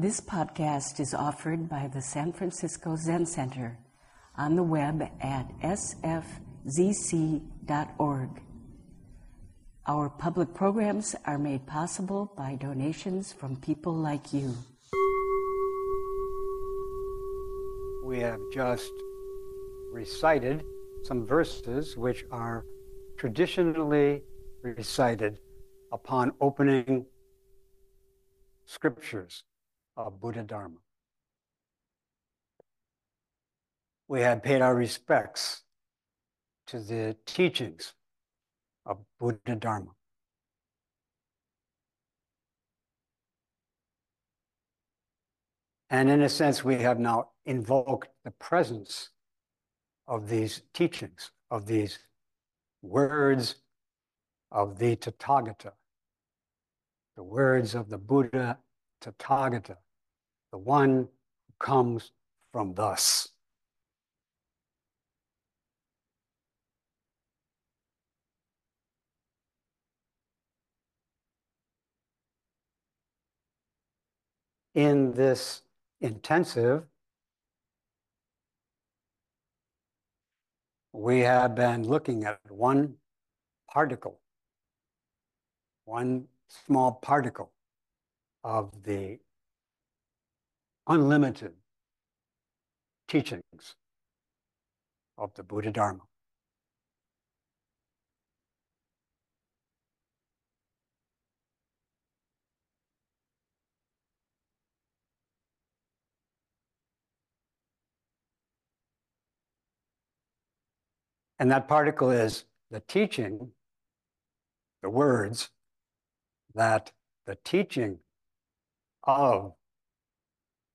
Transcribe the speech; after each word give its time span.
This 0.00 0.20
podcast 0.20 1.00
is 1.00 1.12
offered 1.12 1.68
by 1.68 1.90
the 1.92 2.00
San 2.00 2.32
Francisco 2.32 2.94
Zen 2.94 3.26
Center 3.26 3.76
on 4.36 4.54
the 4.54 4.62
web 4.62 5.02
at 5.20 5.48
sfzc.org. 5.60 6.30
Our 9.88 10.08
public 10.08 10.54
programs 10.54 11.16
are 11.24 11.36
made 11.36 11.66
possible 11.66 12.32
by 12.36 12.54
donations 12.54 13.32
from 13.32 13.56
people 13.56 13.92
like 13.92 14.32
you. 14.32 14.54
We 18.04 18.20
have 18.20 18.38
just 18.54 18.92
recited 19.90 20.62
some 21.02 21.26
verses 21.26 21.96
which 21.96 22.24
are 22.30 22.64
traditionally 23.16 24.22
recited 24.62 25.40
upon 25.90 26.30
opening 26.40 27.04
scriptures 28.64 29.42
of 29.98 30.20
Buddha 30.20 30.44
Dharma. 30.44 30.76
We 34.06 34.20
had 34.20 34.42
paid 34.42 34.62
our 34.62 34.74
respects 34.74 35.62
to 36.68 36.80
the 36.80 37.16
teachings 37.26 37.94
of 38.86 38.98
Buddha 39.18 39.56
Dharma. 39.56 39.90
And 45.90 46.08
in 46.08 46.22
a 46.22 46.28
sense, 46.28 46.64
we 46.64 46.76
have 46.76 46.98
now 47.00 47.30
invoked 47.44 48.08
the 48.24 48.30
presence 48.30 49.10
of 50.06 50.28
these 50.28 50.62
teachings, 50.72 51.32
of 51.50 51.66
these 51.66 51.98
words 52.82 53.56
of 54.52 54.78
the 54.78 54.96
Tathagata, 54.96 55.72
the 57.16 57.22
words 57.22 57.74
of 57.74 57.88
the 57.88 57.98
Buddha 57.98 58.58
Tathagata, 59.02 59.76
the 60.50 60.58
one 60.58 61.08
who 61.46 61.54
comes 61.58 62.12
from 62.52 62.74
thus. 62.74 63.28
In 74.74 75.12
this 75.12 75.62
intensive, 76.00 76.84
we 80.92 81.20
have 81.20 81.54
been 81.54 81.86
looking 81.86 82.24
at 82.24 82.38
one 82.48 82.94
particle, 83.68 84.20
one 85.84 86.28
small 86.48 86.92
particle 86.92 87.50
of 88.44 88.70
the 88.84 89.18
unlimited 90.88 91.52
teachings 93.08 93.74
of 95.18 95.34
the 95.34 95.42
Buddha 95.42 95.70
Dharma. 95.70 96.00
And 111.38 111.50
that 111.50 111.68
particle 111.68 112.10
is 112.10 112.44
the 112.70 112.80
teaching, 112.80 113.52
the 114.82 114.90
words 114.90 115.50
that 116.54 116.92
the 117.26 117.36
teaching 117.44 117.98
of 119.04 119.52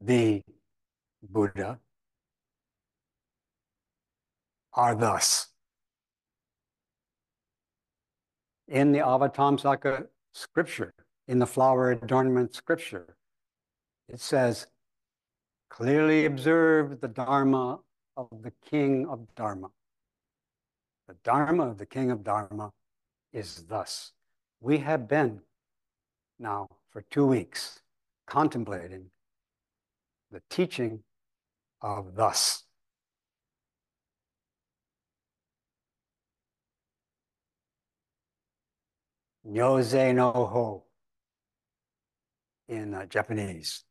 the 0.03 0.41
Buddha 1.21 1.79
are 4.73 4.95
thus. 4.95 5.47
In 8.67 8.91
the 8.91 8.99
Avatamsaka 8.99 10.07
scripture, 10.33 10.93
in 11.27 11.39
the 11.39 11.45
flower 11.45 11.91
adornment 11.91 12.53
scripture, 12.53 13.15
it 14.09 14.19
says, 14.19 14.67
clearly 15.69 16.25
observe 16.25 16.99
the 16.99 17.07
Dharma 17.07 17.79
of 18.17 18.27
the 18.41 18.51
King 18.69 19.07
of 19.07 19.33
Dharma. 19.35 19.69
The 21.07 21.15
Dharma 21.23 21.69
of 21.69 21.77
the 21.77 21.85
King 21.85 22.11
of 22.11 22.23
Dharma 22.23 22.71
is 23.31 23.63
thus. 23.69 24.11
We 24.59 24.79
have 24.79 25.07
been 25.07 25.41
now 26.39 26.67
for 26.91 27.01
two 27.09 27.25
weeks 27.25 27.79
contemplating 28.27 29.09
the 30.33 30.41
teaching 30.49 31.03
of 31.79 32.15
thus. 32.15 32.63
Nyoze 39.47 40.15
no 40.15 40.31
ho 40.31 40.85
in 42.67 42.95
uh, 42.95 43.05
Japanese. 43.05 43.83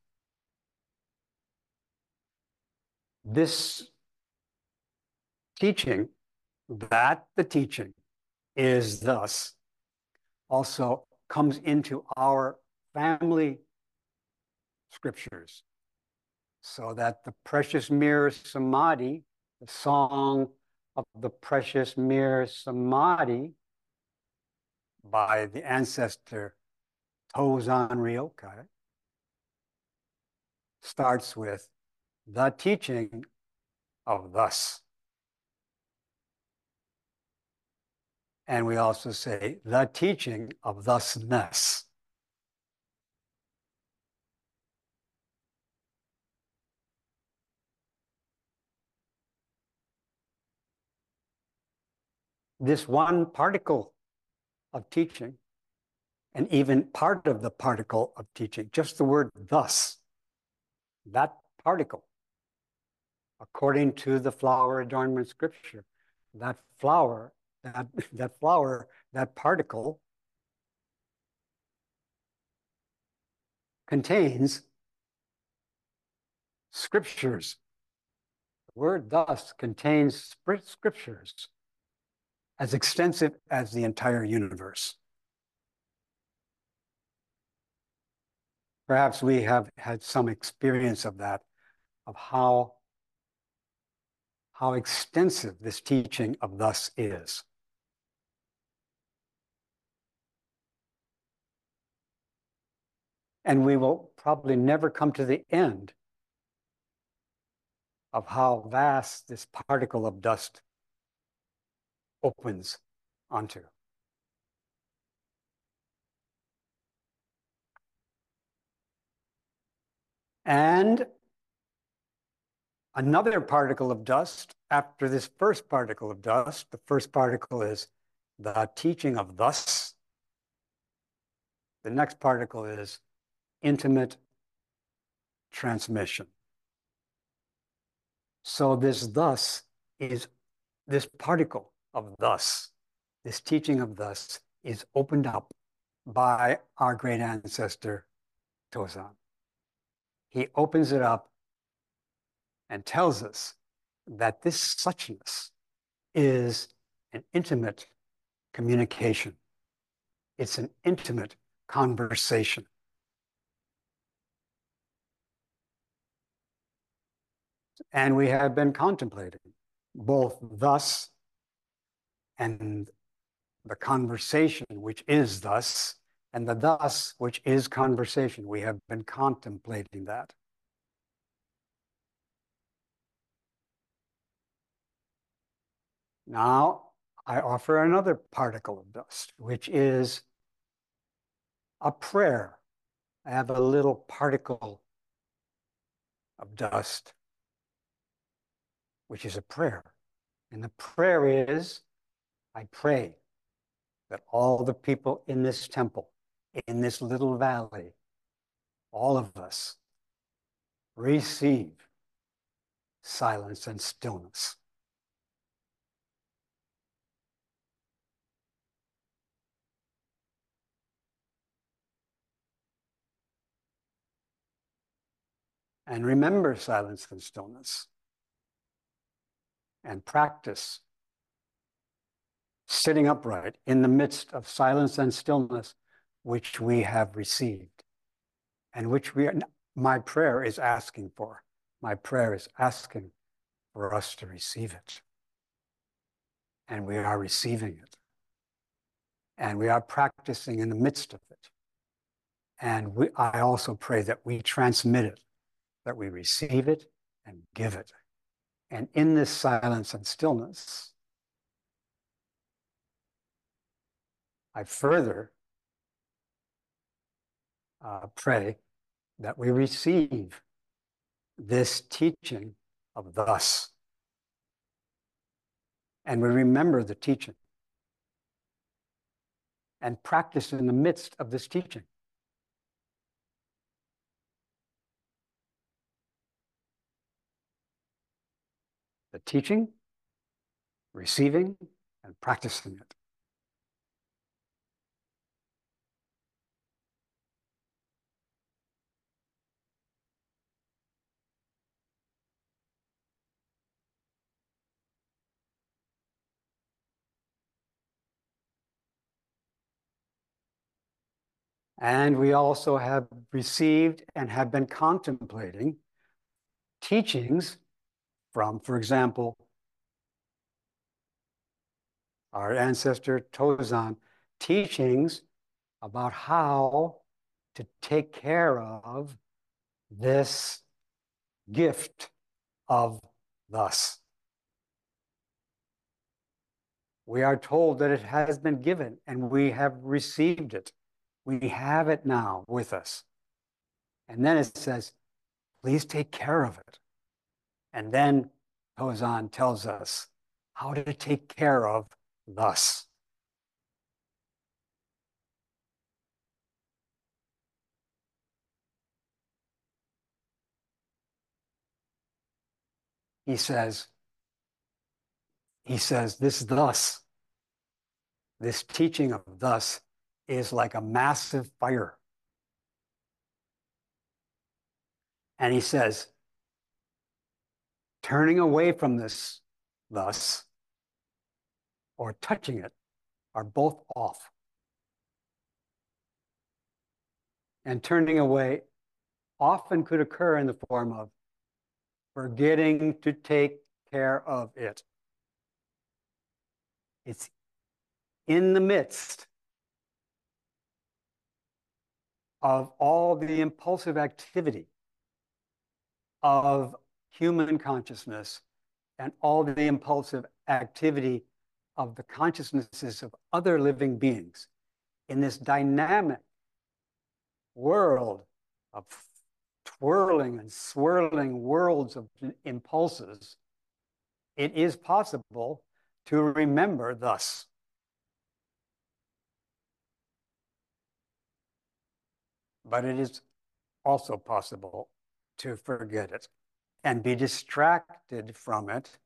This 3.24 3.86
teaching, 5.60 6.08
that 6.68 7.24
the 7.36 7.44
teaching 7.44 7.94
is 8.56 8.98
thus, 8.98 9.52
also 10.50 11.04
comes 11.28 11.58
into 11.58 12.04
our 12.16 12.56
family 12.94 13.58
scriptures. 14.90 15.62
So 16.62 16.94
that 16.94 17.24
the 17.24 17.34
precious 17.44 17.90
mirror 17.90 18.30
samadhi, 18.30 19.24
the 19.60 19.66
song 19.66 20.48
of 20.96 21.04
the 21.18 21.28
precious 21.28 21.96
mirror 21.96 22.46
samadhi 22.46 23.54
by 25.04 25.46
the 25.46 25.68
ancestor 25.68 26.54
Tozan 27.34 27.90
Ryokai, 27.90 28.66
starts 30.80 31.36
with 31.36 31.68
the 32.26 32.50
teaching 32.50 33.24
of 34.06 34.32
thus. 34.32 34.82
And 38.46 38.66
we 38.66 38.76
also 38.76 39.10
say 39.10 39.58
the 39.64 39.90
teaching 39.92 40.52
of 40.62 40.84
thusness. 40.84 41.86
This 52.62 52.86
one 52.86 53.26
particle 53.26 53.92
of 54.72 54.88
teaching, 54.88 55.34
and 56.32 56.50
even 56.52 56.84
part 56.84 57.26
of 57.26 57.42
the 57.42 57.50
particle 57.50 58.12
of 58.16 58.26
teaching, 58.36 58.70
just 58.72 58.96
the 58.96 59.04
word 59.04 59.30
thus, 59.48 59.98
that 61.04 61.34
particle, 61.64 62.04
according 63.40 63.92
to 63.92 64.20
the 64.20 64.30
flower 64.30 64.80
adornment 64.80 65.28
scripture, 65.28 65.84
that 66.34 66.56
flower, 66.78 67.32
that, 67.64 67.88
that 68.12 68.38
flower, 68.38 68.86
that 69.12 69.34
particle 69.34 70.00
contains 73.88 74.62
scriptures. 76.70 77.56
The 78.68 78.80
word 78.80 79.10
thus 79.10 79.52
contains 79.58 80.36
scriptures 80.64 81.48
as 82.62 82.74
extensive 82.74 83.32
as 83.50 83.72
the 83.72 83.82
entire 83.82 84.22
universe. 84.22 84.94
Perhaps 88.86 89.20
we 89.20 89.42
have 89.42 89.68
had 89.76 90.00
some 90.00 90.28
experience 90.28 91.04
of 91.04 91.18
that, 91.18 91.40
of 92.06 92.14
how, 92.14 92.74
how 94.52 94.74
extensive 94.74 95.56
this 95.60 95.80
teaching 95.80 96.36
of 96.40 96.56
thus 96.56 96.92
is. 96.96 97.42
And 103.44 103.66
we 103.66 103.76
will 103.76 104.12
probably 104.16 104.54
never 104.54 104.88
come 104.88 105.10
to 105.14 105.24
the 105.24 105.44
end 105.50 105.94
of 108.12 108.28
how 108.28 108.68
vast 108.70 109.26
this 109.26 109.48
particle 109.68 110.06
of 110.06 110.22
dust 110.22 110.60
opens 112.22 112.78
onto. 113.30 113.60
And 120.44 121.06
another 122.94 123.40
particle 123.40 123.90
of 123.90 124.04
dust 124.04 124.54
after 124.70 125.08
this 125.08 125.30
first 125.38 125.68
particle 125.68 126.10
of 126.10 126.20
dust, 126.22 126.70
the 126.70 126.80
first 126.86 127.12
particle 127.12 127.62
is 127.62 127.88
the 128.38 128.68
teaching 128.74 129.16
of 129.16 129.36
thus. 129.36 129.94
The 131.84 131.90
next 131.90 132.20
particle 132.20 132.64
is 132.64 133.00
intimate 133.62 134.16
transmission. 135.52 136.26
So 138.42 138.74
this 138.74 139.06
thus 139.06 139.62
is 140.00 140.26
this 140.88 141.06
particle 141.18 141.71
of 141.94 142.14
thus, 142.18 142.70
this 143.24 143.40
teaching 143.40 143.80
of 143.80 143.96
thus 143.96 144.40
is 144.64 144.84
opened 144.94 145.26
up 145.26 145.52
by 146.06 146.58
our 146.78 146.94
great 146.94 147.20
ancestor 147.20 148.06
Tozan. 148.72 149.10
He 150.28 150.48
opens 150.54 150.92
it 150.92 151.02
up 151.02 151.30
and 152.70 152.84
tells 152.84 153.22
us 153.22 153.54
that 154.06 154.42
this 154.42 154.74
suchness 154.74 155.50
is 156.14 156.68
an 157.12 157.22
intimate 157.34 157.86
communication. 158.54 159.36
It's 160.38 160.58
an 160.58 160.70
intimate 160.84 161.36
conversation. 161.68 162.66
And 167.92 168.16
we 168.16 168.28
have 168.28 168.54
been 168.54 168.72
contemplating 168.72 169.52
both 169.94 170.38
thus 170.40 171.10
and 172.42 172.90
the 173.64 173.76
conversation, 173.76 174.66
which 174.70 175.04
is 175.06 175.42
thus, 175.42 175.94
and 176.32 176.48
the 176.48 176.54
thus, 176.54 177.14
which 177.18 177.40
is 177.44 177.68
conversation. 177.68 178.46
We 178.46 178.62
have 178.62 178.80
been 178.88 179.04
contemplating 179.04 180.06
that. 180.06 180.32
Now, 186.26 186.88
I 187.26 187.38
offer 187.40 187.84
another 187.84 188.16
particle 188.16 188.80
of 188.80 188.92
dust, 188.92 189.32
which 189.36 189.68
is 189.68 190.22
a 191.80 191.92
prayer. 191.92 192.58
I 193.24 193.30
have 193.30 193.50
a 193.50 193.60
little 193.60 193.94
particle 194.08 194.82
of 196.40 196.56
dust, 196.56 197.14
which 199.06 199.24
is 199.24 199.36
a 199.36 199.42
prayer. 199.42 199.84
And 200.50 200.64
the 200.64 200.70
prayer 200.70 201.46
is 201.48 201.82
I 202.54 202.68
pray 202.70 203.16
that 204.10 204.20
all 204.30 204.64
the 204.64 204.74
people 204.74 205.22
in 205.26 205.42
this 205.42 205.68
temple, 205.68 206.10
in 206.66 206.80
this 206.80 207.00
little 207.00 207.38
valley, 207.38 207.94
all 208.90 209.16
of 209.16 209.36
us 209.36 209.76
receive 210.96 211.72
silence 213.02 213.66
and 213.66 213.80
stillness. 213.80 214.56
and 225.84 226.06
remember 226.06 226.56
silence 226.56 227.06
and 227.10 227.22
stillness 227.22 227.88
and 229.84 230.04
practice 230.04 230.80
sitting 232.72 233.06
upright 233.06 233.56
in 233.66 233.82
the 233.82 233.88
midst 233.88 234.32
of 234.32 234.48
silence 234.48 234.98
and 234.98 235.12
stillness 235.12 235.74
which 236.22 236.60
we 236.60 236.82
have 236.82 237.16
received 237.16 237.84
and 238.74 238.90
which 238.90 239.14
we 239.14 239.26
are, 239.26 239.34
my 239.74 239.98
prayer 239.98 240.42
is 240.42 240.58
asking 240.58 241.10
for. 241.16 241.42
My 241.82 241.94
prayer 241.94 242.34
is 242.34 242.48
asking 242.58 243.10
for 243.72 243.94
us 243.94 244.14
to 244.16 244.26
receive 244.26 244.72
it. 244.72 245.00
And 246.68 246.86
we 246.86 246.96
are 246.96 247.18
receiving 247.18 247.78
it. 247.82 247.96
And 249.36 249.58
we 249.58 249.68
are 249.68 249.80
practicing 249.80 250.60
in 250.60 250.68
the 250.68 250.74
midst 250.74 251.12
of 251.12 251.20
it. 251.30 251.48
And 252.60 252.94
we, 252.94 253.08
i 253.16 253.40
also 253.40 253.74
pray 253.74 254.02
that 254.02 254.20
we 254.24 254.40
transmit 254.40 255.04
it 255.04 255.20
that 255.84 255.96
we 255.96 256.08
receive 256.08 256.68
it 256.68 256.86
and 257.26 257.42
give 257.54 257.74
it. 257.74 257.92
And 258.70 258.88
in 258.94 259.14
this 259.14 259.30
silence 259.30 259.94
and 259.94 260.06
stillness, 260.06 260.91
I 264.54 264.64
further 264.64 265.32
uh, 267.84 268.06
pray 268.14 268.58
that 269.18 269.38
we 269.38 269.50
receive 269.50 270.42
this 271.38 271.80
teaching 271.80 272.54
of 272.94 273.14
thus. 273.14 273.70
And 276.04 276.20
we 276.20 276.28
remember 276.28 276.82
the 276.82 276.94
teaching 276.94 277.34
and 279.80 280.02
practice 280.02 280.52
in 280.52 280.66
the 280.66 280.72
midst 280.72 281.16
of 281.18 281.30
this 281.30 281.48
teaching. 281.48 281.84
the 289.12 289.20
teaching, 289.20 289.68
receiving, 290.94 291.56
and 292.02 292.18
practicing 292.20 292.78
it. 292.80 292.94
And 311.82 312.16
we 312.16 312.32
also 312.32 312.76
have 312.76 313.08
received 313.32 314.04
and 314.14 314.30
have 314.30 314.52
been 314.52 314.66
contemplating 314.66 315.78
teachings 316.80 317.58
from, 318.32 318.60
for 318.60 318.76
example, 318.76 319.36
our 322.32 322.54
ancestor 322.54 323.26
Tozan 323.32 323.96
teachings 324.38 325.22
about 325.82 326.12
how 326.12 326.98
to 327.56 327.66
take 327.82 328.12
care 328.12 328.60
of 328.60 329.16
this 329.90 330.62
gift 331.50 332.10
of 332.68 333.00
thus. 333.50 333.98
We 337.06 337.24
are 337.24 337.36
told 337.36 337.80
that 337.80 337.90
it 337.90 338.02
has 338.02 338.38
been 338.38 338.62
given 338.62 338.98
and 339.04 339.32
we 339.32 339.50
have 339.50 339.74
received 339.82 340.54
it. 340.54 340.70
We 341.24 341.48
have 341.48 341.88
it 341.88 342.04
now 342.04 342.44
with 342.48 342.72
us. 342.72 343.04
And 344.08 344.24
then 344.26 344.36
it 344.36 344.56
says, 344.56 344.92
please 345.62 345.84
take 345.84 346.10
care 346.10 346.44
of 346.44 346.58
it. 346.58 346.78
And 347.72 347.92
then 347.92 348.30
Tozan 348.78 349.30
tells 349.30 349.66
us 349.66 350.08
how 350.54 350.74
to 350.74 350.92
take 350.92 351.34
care 351.34 351.68
of 351.68 351.86
thus. 352.26 352.86
He 363.24 363.36
says, 363.36 363.86
he 365.64 365.78
says, 365.78 366.18
this 366.18 366.40
thus, 366.40 367.00
this 368.40 368.64
teaching 368.64 369.12
of 369.12 369.22
thus 369.38 369.80
is 370.28 370.52
like 370.52 370.74
a 370.74 370.80
massive 370.80 371.50
fire. 371.58 371.96
And 375.38 375.52
he 375.52 375.60
says, 375.60 376.06
turning 378.02 378.38
away 378.38 378.72
from 378.72 378.96
this 378.96 379.40
thus 379.90 380.44
or 381.98 382.14
touching 382.20 382.58
it 382.58 382.72
are 383.34 383.44
both 383.44 383.82
off. 383.96 384.30
And 387.64 387.82
turning 387.82 388.18
away 388.18 388.62
often 389.38 389.84
could 389.84 390.00
occur 390.00 390.38
in 390.38 390.46
the 390.46 390.56
form 390.68 390.92
of 390.92 391.10
forgetting 392.14 392.96
to 393.02 393.12
take 393.12 393.58
care 393.90 394.26
of 394.28 394.50
it. 394.56 394.82
It's 397.04 397.30
in 398.28 398.52
the 398.52 398.60
midst 398.60 399.26
of 402.42 402.70
all 402.78 403.16
the 403.16 403.40
impulsive 403.40 403.96
activity 403.96 404.66
of 406.22 406.74
human 407.10 407.58
consciousness 407.58 408.40
and 408.98 409.12
all 409.20 409.44
the 409.44 409.62
impulsive 409.62 410.24
activity 410.48 411.24
of 411.76 411.94
the 411.94 412.02
consciousnesses 412.02 413.02
of 413.02 413.14
other 413.32 413.60
living 413.60 413.98
beings 413.98 414.48
in 415.08 415.20
this 415.20 415.36
dynamic 415.36 416.18
world 417.54 418.22
of 418.72 418.84
twirling 419.64 420.38
and 420.38 420.50
swirling 420.50 421.42
worlds 421.42 421.96
of 421.96 422.08
impulses, 422.44 423.36
it 424.36 424.54
is 424.54 424.76
possible 424.76 425.62
to 426.06 426.20
remember 426.20 426.94
thus. 426.94 427.46
But 432.64 432.84
it 432.84 432.98
is 432.98 433.22
also 433.84 434.16
possible 434.16 434.88
to 435.38 435.56
forget 435.56 436.12
it 436.12 436.28
and 436.84 437.02
be 437.02 437.14
distracted 437.14 438.36
from 438.36 438.70
it 438.70 438.98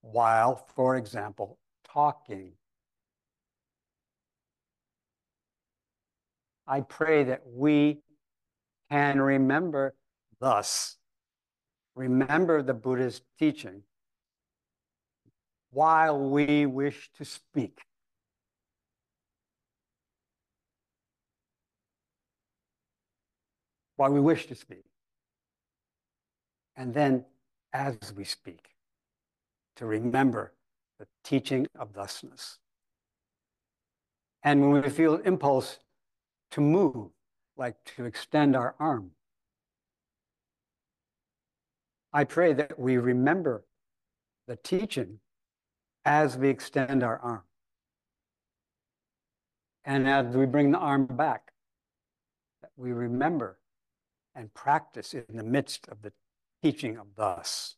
while, 0.00 0.56
for 0.74 0.96
example, 0.96 1.58
talking. 1.84 2.52
I 6.66 6.80
pray 6.80 7.24
that 7.24 7.42
we 7.46 8.00
can 8.90 9.20
remember 9.20 9.94
thus, 10.40 10.96
remember 11.94 12.62
the 12.62 12.74
Buddha's 12.74 13.22
teaching 13.38 13.82
while 15.70 16.30
we 16.30 16.66
wish 16.66 17.10
to 17.18 17.24
speak. 17.24 17.80
While 23.96 24.12
we 24.12 24.20
wish 24.20 24.46
to 24.46 24.54
speak. 24.54 24.84
And 26.76 26.92
then 26.94 27.24
as 27.72 27.96
we 28.16 28.24
speak, 28.24 28.70
to 29.76 29.86
remember 29.86 30.52
the 30.98 31.06
teaching 31.24 31.66
of 31.78 31.90
thusness. 31.90 32.58
And 34.42 34.60
when 34.60 34.82
we 34.82 34.90
feel 34.90 35.16
impulse 35.16 35.78
to 36.52 36.60
move, 36.60 37.10
like 37.56 37.76
to 37.96 38.04
extend 38.04 38.54
our 38.54 38.74
arm, 38.78 39.12
I 42.12 42.24
pray 42.24 42.52
that 42.52 42.78
we 42.78 42.96
remember 42.96 43.64
the 44.46 44.56
teaching 44.56 45.18
as 46.04 46.36
we 46.36 46.48
extend 46.48 47.02
our 47.02 47.18
arm. 47.18 47.42
And 49.84 50.08
as 50.08 50.36
we 50.36 50.46
bring 50.46 50.70
the 50.70 50.78
arm 50.78 51.06
back, 51.06 51.52
that 52.62 52.70
we 52.76 52.92
remember 52.92 53.58
and 54.34 54.52
practice 54.54 55.14
in 55.14 55.24
the 55.36 55.42
midst 55.42 55.88
of 55.88 56.02
the 56.02 56.12
teaching 56.62 56.96
of 56.96 57.06
thus. 57.16 57.76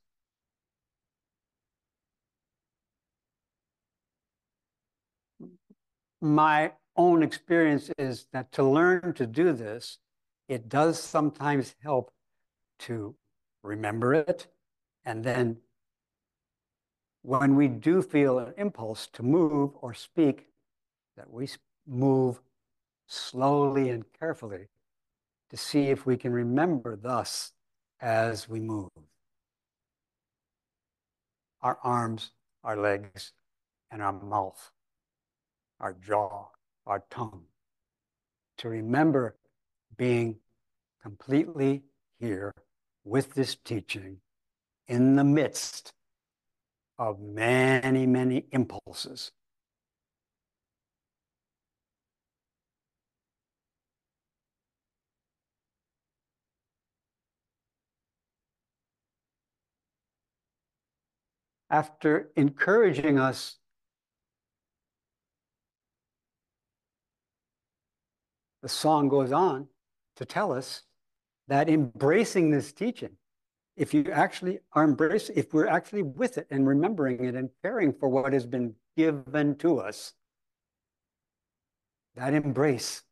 My 6.21 6.73
own 6.97 7.23
experience 7.23 7.91
is 7.99 8.27
that 8.33 8.53
to 8.53 8.63
learn 8.63 9.13
to 9.15 9.27
do 9.27 9.53
this, 9.53 9.99
it 10.49 10.69
does 10.69 10.99
sometimes 10.99 11.75
help 11.83 12.13
to 12.81 13.15
remember 13.63 14.15
it 14.15 14.47
and 15.05 15.23
then 15.23 15.59
when 17.23 17.57
we 17.57 17.67
do 17.67 18.03
feel 18.03 18.39
an 18.39 18.55
impulse 18.57 19.09
to 19.09 19.23
move 19.23 19.73
or 19.81 19.95
speak, 19.95 20.47
that 21.17 21.29
we 21.29 21.49
move 21.87 22.41
slowly 23.09 23.91
and 23.91 24.05
carefully 24.19 24.67
to 25.51 25.57
see 25.57 25.85
if 25.85 26.07
we 26.07 26.17
can 26.17 26.33
remember 26.33 26.97
thus 26.97 27.53
as 28.01 28.49
we 28.49 28.61
move. 28.61 28.91
Our 31.63 31.79
arms, 31.83 32.33
our 32.63 32.77
legs, 32.77 33.33
and 33.91 34.03
our 34.03 34.13
mouth, 34.13 34.71
our 35.81 35.95
jaw, 35.95 36.49
our 36.87 37.05
tongue. 37.11 37.45
To 38.59 38.69
remember 38.69 39.37
being 39.97 40.37
completely 41.03 41.83
here 42.19 42.53
with 43.05 43.35
this 43.35 43.55
teaching 43.55 44.19
in 44.89 45.17
the 45.17 45.25
midst 45.25 45.93
of 46.99 47.21
many, 47.21 48.07
many 48.07 48.47
impulses. 48.51 49.33
After 61.69 62.31
encouraging 62.37 63.19
us 63.19 63.57
the 68.63 68.69
song 68.69 69.09
goes 69.09 69.33
on 69.33 69.69
to 70.17 70.25
tell 70.25 70.53
us 70.53 70.83
that 71.49 71.69
embracing 71.69 72.51
this 72.51 72.73
teaching 72.73 73.17
if 73.77 73.93
you 73.93 74.11
actually 74.11 74.59
are 74.73 74.85
embracing, 74.85 75.37
if 75.37 75.53
we're 75.53 75.69
actually 75.69 76.03
with 76.03 76.39
it 76.39 76.47
and 76.51 76.67
remembering 76.67 77.25
it 77.25 77.35
and 77.35 77.51
caring 77.63 77.93
for 77.93 78.09
what 78.09 78.33
has 78.33 78.47
been 78.47 78.75
given 78.97 79.57
to 79.57 79.79
us, 79.79 80.15
that 82.15 82.33
embrace 82.33 83.03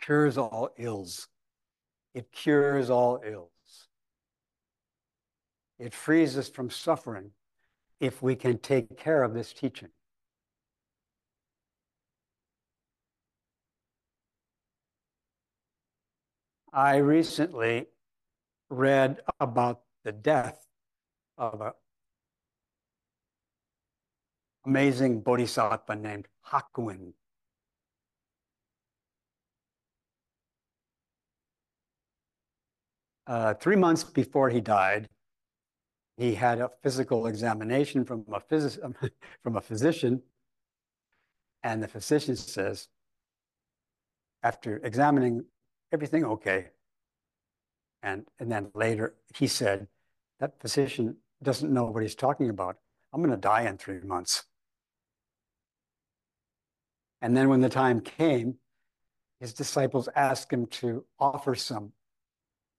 cures 0.00 0.38
all 0.38 0.70
ills. 0.78 1.26
It 2.14 2.30
cures 2.30 2.90
all 2.90 3.20
ills. 3.24 3.50
It 5.80 5.94
frees 5.94 6.36
us 6.36 6.50
from 6.50 6.68
suffering 6.68 7.30
if 8.00 8.22
we 8.22 8.36
can 8.36 8.58
take 8.58 8.98
care 8.98 9.22
of 9.22 9.32
this 9.32 9.54
teaching. 9.54 9.88
I 16.70 16.96
recently 16.96 17.86
read 18.68 19.22
about 19.40 19.80
the 20.04 20.12
death 20.12 20.66
of 21.38 21.62
an 21.62 21.72
amazing 24.66 25.22
bodhisattva 25.22 25.96
named 25.96 26.28
Hakuin. 26.46 27.14
Uh, 33.26 33.54
three 33.54 33.76
months 33.76 34.04
before 34.04 34.50
he 34.50 34.60
died, 34.60 35.08
he 36.20 36.34
had 36.34 36.60
a 36.60 36.70
physical 36.82 37.26
examination 37.26 38.04
from 38.04 38.26
a, 38.30 38.40
from 39.42 39.56
a 39.56 39.60
physician, 39.62 40.22
and 41.62 41.82
the 41.82 41.88
physician 41.88 42.36
says, 42.36 42.88
after 44.42 44.76
examining 44.84 45.46
everything 45.90 46.26
okay, 46.26 46.68
and, 48.02 48.26
and 48.38 48.52
then 48.52 48.70
later 48.74 49.14
he 49.34 49.46
said, 49.46 49.88
that 50.40 50.60
physician 50.60 51.16
doesn't 51.42 51.72
know 51.72 51.84
what 51.86 52.02
he's 52.02 52.14
talking 52.14 52.50
about. 52.50 52.76
I'm 53.14 53.22
going 53.22 53.30
to 53.30 53.40
die 53.40 53.62
in 53.62 53.78
three 53.78 54.00
months. 54.00 54.44
And 57.22 57.34
then 57.34 57.48
when 57.48 57.62
the 57.62 57.70
time 57.70 58.02
came, 58.02 58.56
his 59.38 59.54
disciples 59.54 60.06
asked 60.14 60.52
him 60.52 60.66
to 60.66 61.06
offer 61.18 61.54
some 61.54 61.92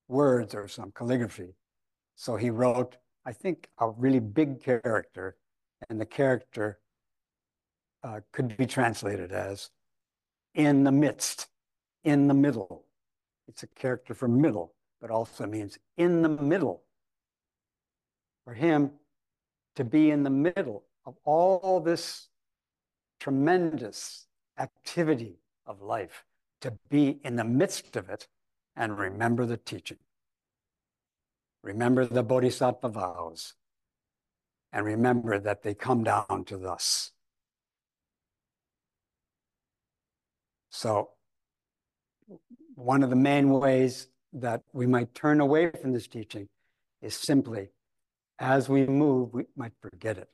words 0.07 0.53
or 0.53 0.67
some 0.67 0.91
calligraphy. 0.91 1.55
So 2.15 2.35
he 2.35 2.51
wrote, 2.51 2.97
I 3.25 3.33
think, 3.33 3.67
a 3.79 3.89
really 3.89 4.19
big 4.19 4.63
character, 4.63 5.37
and 5.89 5.99
the 5.99 6.05
character 6.05 6.79
uh, 8.03 8.21
could 8.31 8.57
be 8.57 8.65
translated 8.65 9.31
as 9.31 9.69
in 10.55 10.83
the 10.83 10.91
midst, 10.91 11.47
in 12.03 12.27
the 12.27 12.33
middle. 12.33 12.85
It's 13.47 13.63
a 13.63 13.67
character 13.67 14.13
for 14.13 14.27
middle 14.27 14.73
but 15.01 15.09
also 15.09 15.47
means 15.47 15.77
in 15.97 16.21
the 16.21 16.29
middle. 16.29 16.83
For 18.45 18.53
him 18.53 18.91
to 19.75 19.83
be 19.83 20.11
in 20.11 20.23
the 20.23 20.29
middle 20.29 20.83
of 21.05 21.15
all 21.25 21.79
this 21.79 22.29
tremendous 23.19 24.27
activity 24.59 25.39
of 25.65 25.81
life, 25.81 26.23
to 26.61 26.73
be 26.89 27.19
in 27.23 27.35
the 27.35 27.43
midst 27.43 27.95
of 27.95 28.09
it 28.09 28.27
and 28.75 28.97
remember 28.97 29.45
the 29.45 29.57
teaching. 29.57 29.97
Remember 31.63 32.05
the 32.05 32.23
Bodhisattva 32.23 32.89
vows 32.89 33.53
and 34.73 34.85
remember 34.85 35.37
that 35.39 35.63
they 35.63 35.73
come 35.73 36.03
down 36.03 36.43
to 36.47 36.57
thus. 36.57 37.11
So, 40.69 41.09
one 42.75 43.03
of 43.03 43.09
the 43.09 43.15
main 43.15 43.49
ways 43.49 44.07
that 44.33 44.63
we 44.73 44.87
might 44.87 45.13
turn 45.13 45.41
away 45.41 45.71
from 45.81 45.91
this 45.91 46.07
teaching 46.07 46.47
is 47.01 47.13
simply 47.13 47.69
as 48.39 48.69
we 48.69 48.87
move, 48.87 49.33
we 49.33 49.43
might 49.55 49.73
forget 49.81 50.17
it, 50.17 50.29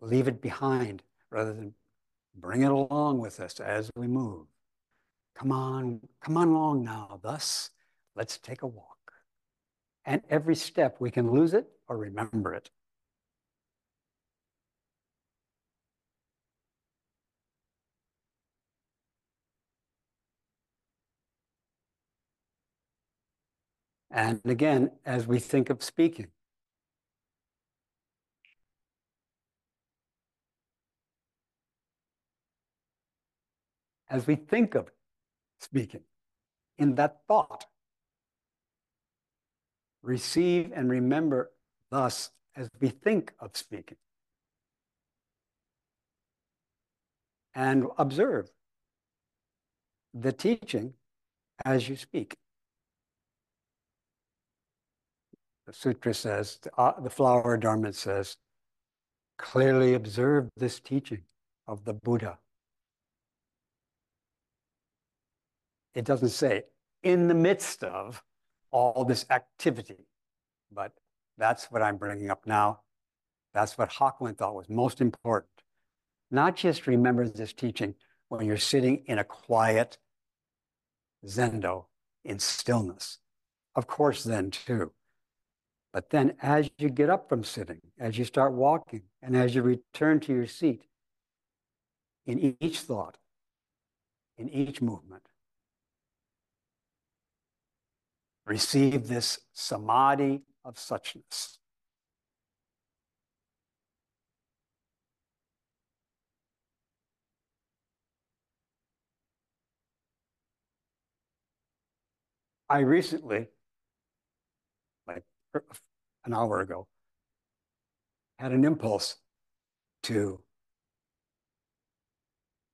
leave 0.00 0.28
it 0.28 0.40
behind 0.40 1.02
rather 1.30 1.52
than 1.52 1.74
bring 2.34 2.62
it 2.62 2.70
along 2.70 3.18
with 3.18 3.40
us 3.40 3.58
as 3.58 3.90
we 3.96 4.06
move. 4.06 4.46
Come 5.34 5.50
on, 5.50 6.00
come 6.20 6.36
on 6.36 6.48
along 6.48 6.84
now. 6.84 7.18
Thus, 7.22 7.70
let's 8.14 8.38
take 8.38 8.62
a 8.62 8.66
walk. 8.66 8.97
And 10.08 10.22
every 10.30 10.54
step 10.54 10.96
we 11.00 11.10
can 11.10 11.30
lose 11.30 11.52
it 11.52 11.68
or 11.86 11.98
remember 11.98 12.54
it. 12.54 12.70
And 24.10 24.40
again, 24.46 24.92
as 25.04 25.26
we 25.26 25.38
think 25.38 25.68
of 25.68 25.82
speaking, 25.82 26.28
as 34.08 34.26
we 34.26 34.36
think 34.36 34.74
of 34.74 34.90
speaking 35.60 36.00
in 36.78 36.94
that 36.94 37.18
thought, 37.28 37.66
receive 40.08 40.72
and 40.74 40.90
remember 40.90 41.50
thus 41.90 42.30
as 42.56 42.68
we 42.80 42.88
think 42.88 43.32
of 43.38 43.50
speaking. 43.54 43.98
And 47.54 47.86
observe 47.98 48.50
the 50.14 50.32
teaching 50.32 50.94
as 51.64 51.88
you 51.88 51.96
speak. 51.96 52.36
The 55.66 55.72
sutra 55.74 56.14
says, 56.14 56.58
uh, 56.78 56.98
the 57.00 57.10
flower 57.10 57.54
adornment 57.54 57.94
says, 57.94 58.36
clearly 59.36 59.92
observe 59.92 60.48
this 60.56 60.80
teaching 60.80 61.22
of 61.66 61.84
the 61.84 61.92
Buddha. 61.92 62.38
It 65.94 66.04
doesn't 66.04 66.30
say 66.30 66.62
in 67.02 67.28
the 67.28 67.34
midst 67.34 67.84
of 67.84 68.22
all 68.70 69.04
this 69.04 69.26
activity, 69.30 70.06
but 70.72 70.92
that's 71.36 71.70
what 71.70 71.82
I'm 71.82 71.96
bringing 71.96 72.30
up 72.30 72.46
now. 72.46 72.80
That's 73.54 73.78
what 73.78 73.90
Hakuin 73.90 74.36
thought 74.36 74.54
was 74.54 74.68
most 74.68 75.00
important. 75.00 75.50
Not 76.30 76.56
just 76.56 76.86
remember 76.86 77.28
this 77.28 77.52
teaching 77.52 77.94
when 78.28 78.46
you're 78.46 78.58
sitting 78.58 79.04
in 79.06 79.18
a 79.18 79.24
quiet 79.24 79.98
zendo 81.24 81.86
in 82.24 82.38
stillness. 82.38 83.18
Of 83.74 83.86
course, 83.86 84.24
then 84.24 84.50
too. 84.50 84.92
But 85.92 86.10
then 86.10 86.34
as 86.42 86.68
you 86.76 86.90
get 86.90 87.08
up 87.08 87.28
from 87.28 87.44
sitting, 87.44 87.80
as 87.98 88.18
you 88.18 88.24
start 88.24 88.52
walking, 88.52 89.04
and 89.22 89.36
as 89.36 89.54
you 89.54 89.62
return 89.62 90.20
to 90.20 90.34
your 90.34 90.46
seat, 90.46 90.84
in 92.26 92.56
each 92.60 92.80
thought, 92.80 93.16
in 94.36 94.50
each 94.50 94.82
movement, 94.82 95.27
receive 98.48 99.08
this 99.08 99.38
samadhi 99.52 100.42
of 100.64 100.76
suchness. 100.76 101.58
I 112.70 112.80
recently, 112.80 113.48
like 115.06 115.24
er, 115.54 115.64
an 116.24 116.34
hour 116.34 116.60
ago, 116.60 116.86
had 118.38 118.52
an 118.52 118.64
impulse 118.64 119.16
to 120.04 120.42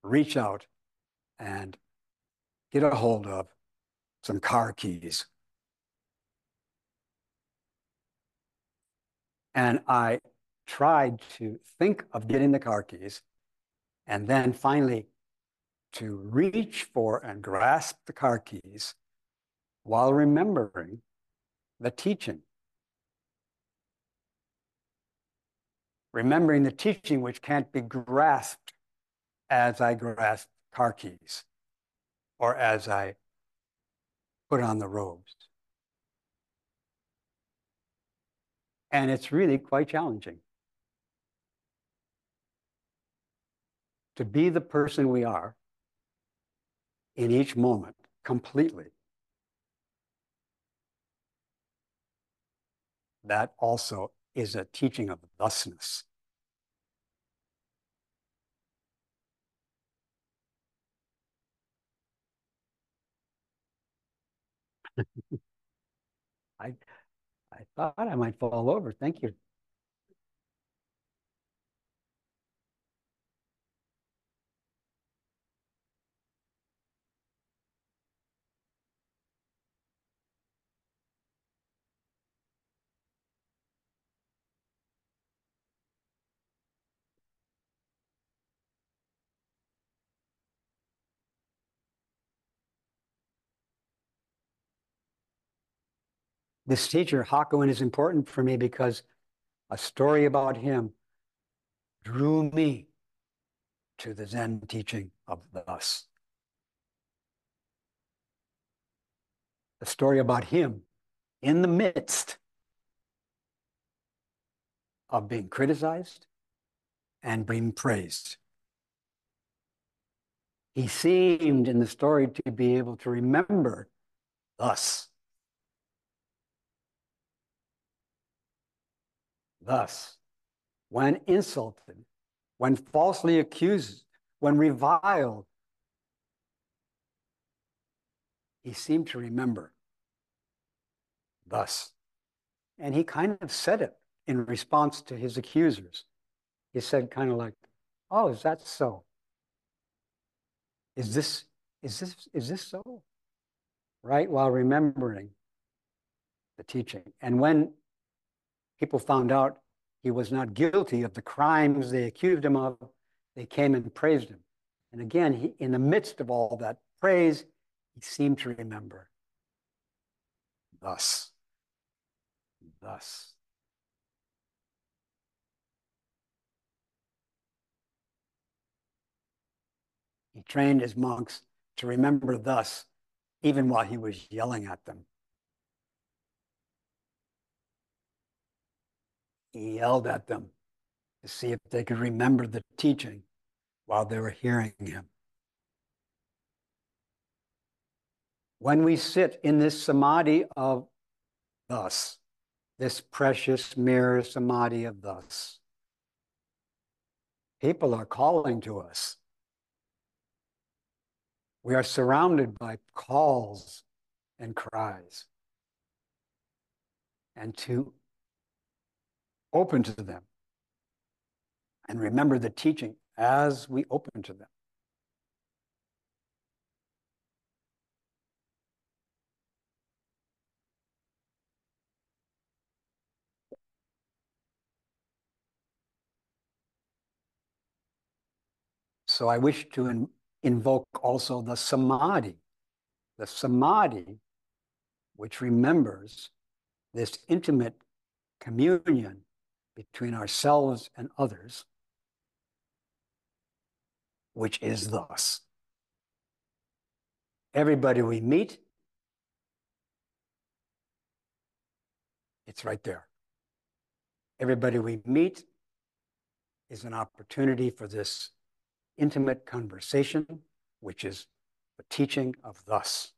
reach 0.02 0.36
out 0.36 0.66
and 1.38 1.76
get 2.72 2.82
a 2.82 2.90
hold 2.90 3.26
of 3.26 3.46
some 4.22 4.40
car 4.40 4.72
keys. 4.72 5.26
And 9.54 9.80
I 9.86 10.20
tried 10.66 11.20
to 11.38 11.60
think 11.78 12.04
of 12.12 12.26
getting 12.26 12.52
the 12.52 12.58
car 12.58 12.82
keys 12.82 13.22
and 14.06 14.26
then 14.26 14.52
finally 14.52 15.06
to 15.92 16.16
reach 16.16 16.84
for 16.92 17.18
and 17.18 17.40
grasp 17.40 17.96
the 18.06 18.12
car 18.12 18.38
keys 18.38 18.94
while 19.84 20.12
remembering 20.12 21.02
the 21.78 21.90
teaching. 21.90 22.40
Remembering 26.12 26.62
the 26.62 26.72
teaching 26.72 27.20
which 27.20 27.42
can't 27.42 27.70
be 27.72 27.80
grasped 27.80 28.72
as 29.50 29.80
I 29.80 29.94
grasp 29.94 30.48
car 30.72 30.92
keys 30.92 31.44
or 32.38 32.56
as 32.56 32.88
I 32.88 33.14
put 34.50 34.60
on 34.60 34.78
the 34.78 34.88
robes. 34.88 35.43
And 38.94 39.10
it's 39.10 39.30
really 39.30 39.58
quite 39.58 39.88
challenging 39.88 40.38
to 44.16 44.24
be 44.24 44.48
the 44.48 44.60
person 44.60 45.08
we 45.08 45.22
are 45.24 45.54
in 47.16 47.30
each 47.32 47.56
moment 47.56 47.96
completely. 48.24 48.92
That 53.24 53.54
also 53.58 54.12
is 54.36 54.54
a 54.54 54.66
teaching 54.66 55.10
of 55.10 55.18
thusness. 55.36 56.04
Thought 67.76 67.94
I 67.98 68.14
might 68.16 68.38
fall 68.38 68.70
over. 68.70 68.92
Thank 68.92 69.22
you. 69.22 69.34
This 96.66 96.88
teacher, 96.88 97.24
Hakuin, 97.24 97.68
is 97.68 97.82
important 97.82 98.28
for 98.28 98.42
me 98.42 98.56
because 98.56 99.02
a 99.70 99.76
story 99.76 100.24
about 100.24 100.56
him 100.56 100.92
drew 102.04 102.50
me 102.50 102.86
to 103.98 104.14
the 104.14 104.26
Zen 104.26 104.62
teaching 104.66 105.10
of 105.28 105.40
thus. 105.52 106.06
A 109.80 109.86
story 109.86 110.18
about 110.18 110.44
him 110.44 110.82
in 111.42 111.60
the 111.60 111.68
midst 111.68 112.38
of 115.10 115.28
being 115.28 115.48
criticized 115.48 116.26
and 117.22 117.46
being 117.46 117.72
praised. 117.72 118.36
He 120.74 120.88
seemed 120.88 121.68
in 121.68 121.78
the 121.78 121.86
story 121.86 122.26
to 122.26 122.50
be 122.50 122.76
able 122.76 122.96
to 122.98 123.10
remember 123.10 123.88
thus. 124.58 125.08
Thus, 129.64 130.16
when 130.90 131.20
insulted, 131.26 132.04
when 132.58 132.76
falsely 132.76 133.38
accused, 133.38 134.04
when 134.40 134.58
reviled, 134.58 135.46
he 138.62 138.72
seemed 138.72 139.06
to 139.08 139.18
remember. 139.18 139.72
Thus, 141.46 141.92
and 142.78 142.94
he 142.94 143.04
kind 143.04 143.38
of 143.40 143.50
said 143.52 143.82
it 143.82 143.94
in 144.26 144.44
response 144.46 145.02
to 145.02 145.16
his 145.16 145.36
accusers. 145.36 146.04
He 146.72 146.80
said, 146.80 147.10
kind 147.10 147.30
of 147.30 147.36
like, 147.36 147.54
Oh, 148.10 148.28
is 148.28 148.42
that 148.42 148.60
so? 148.66 149.04
Is 150.96 151.14
this, 151.14 151.44
is 151.82 151.98
this, 151.98 152.28
is 152.32 152.48
this 152.48 152.62
so? 152.62 153.02
Right? 154.02 154.30
While 154.30 154.50
remembering 154.50 155.30
the 156.56 156.62
teaching. 156.62 157.12
And 157.20 157.40
when 157.40 157.72
people 158.84 158.98
found 158.98 159.32
out 159.32 159.60
he 160.02 160.10
was 160.10 160.30
not 160.30 160.52
guilty 160.52 161.00
of 161.04 161.14
the 161.14 161.22
crimes 161.22 161.90
they 161.90 162.04
accused 162.04 162.44
him 162.44 162.54
of, 162.54 162.76
they 163.34 163.46
came 163.46 163.74
and 163.74 163.94
praised 163.94 164.28
him. 164.28 164.40
And 164.92 165.00
again, 165.00 165.32
he, 165.32 165.54
in 165.58 165.72
the 165.72 165.78
midst 165.78 166.20
of 166.20 166.30
all 166.30 166.58
that 166.60 166.76
praise, 167.00 167.46
he 167.94 168.02
seemed 168.02 168.36
to 168.40 168.50
remember. 168.50 169.08
Thus, 170.82 171.30
thus. 172.82 173.32
He 180.34 180.42
trained 180.42 180.82
his 180.82 180.94
monks 180.94 181.40
to 181.78 181.86
remember 181.86 182.36
thus, 182.36 182.84
even 183.42 183.70
while 183.70 183.86
he 183.86 183.96
was 183.96 184.30
yelling 184.30 184.66
at 184.66 184.84
them. 184.84 185.06
He 189.54 189.76
yelled 189.76 190.06
at 190.08 190.26
them 190.26 190.50
to 191.22 191.28
see 191.28 191.52
if 191.52 191.58
they 191.70 191.84
could 191.84 191.98
remember 191.98 192.46
the 192.46 192.60
teaching 192.76 193.22
while 193.86 194.04
they 194.04 194.18
were 194.18 194.30
hearing 194.30 194.74
him. 194.80 195.06
When 198.58 198.82
we 198.82 198.96
sit 198.96 199.38
in 199.44 199.60
this 199.60 199.80
samadhi 199.80 200.44
of 200.56 200.88
thus, 201.68 202.18
this 202.78 203.00
precious 203.00 203.76
mirror 203.76 204.24
samadhi 204.24 204.84
of 204.84 205.00
thus, 205.02 205.60
people 207.60 207.94
are 207.94 208.06
calling 208.06 208.60
to 208.62 208.80
us. 208.80 209.18
We 211.62 211.76
are 211.76 211.84
surrounded 211.84 212.58
by 212.58 212.78
calls 212.94 213.84
and 214.38 214.56
cries. 214.56 215.26
and 217.36 217.56
to 217.56 217.92
open 219.54 219.82
to 219.84 219.92
them 219.92 220.22
and 221.88 222.00
remember 222.00 222.38
the 222.38 222.50
teaching 222.50 222.96
as 223.16 223.68
we 223.68 223.84
open 223.90 224.22
to 224.22 224.32
them. 224.32 224.48
So 239.06 239.28
I 239.28 239.38
wish 239.38 239.68
to 239.74 239.86
in, 239.86 240.08
invoke 240.42 240.88
also 241.00 241.40
the 241.40 241.54
samadhi, 241.54 242.34
the 243.16 243.28
samadhi 243.28 244.18
which 245.14 245.40
remembers 245.40 246.30
this 246.92 247.18
intimate 247.28 247.74
communion 248.40 249.20
between 249.74 250.14
ourselves 250.14 250.90
and 250.96 251.08
others, 251.18 251.64
which 254.34 254.58
is 254.62 254.88
thus. 254.88 255.40
Everybody 257.52 258.02
we 258.02 258.20
meet, 258.20 258.58
it's 262.46 262.64
right 262.64 262.82
there. 262.82 263.06
Everybody 264.40 264.78
we 264.78 265.00
meet 265.04 265.44
is 266.68 266.84
an 266.84 266.94
opportunity 266.94 267.70
for 267.70 267.86
this 267.86 268.30
intimate 268.98 269.46
conversation, 269.46 270.40
which 270.80 271.04
is 271.04 271.26
the 271.76 271.84
teaching 271.88 272.34
of 272.42 272.64
thus. 272.66 273.12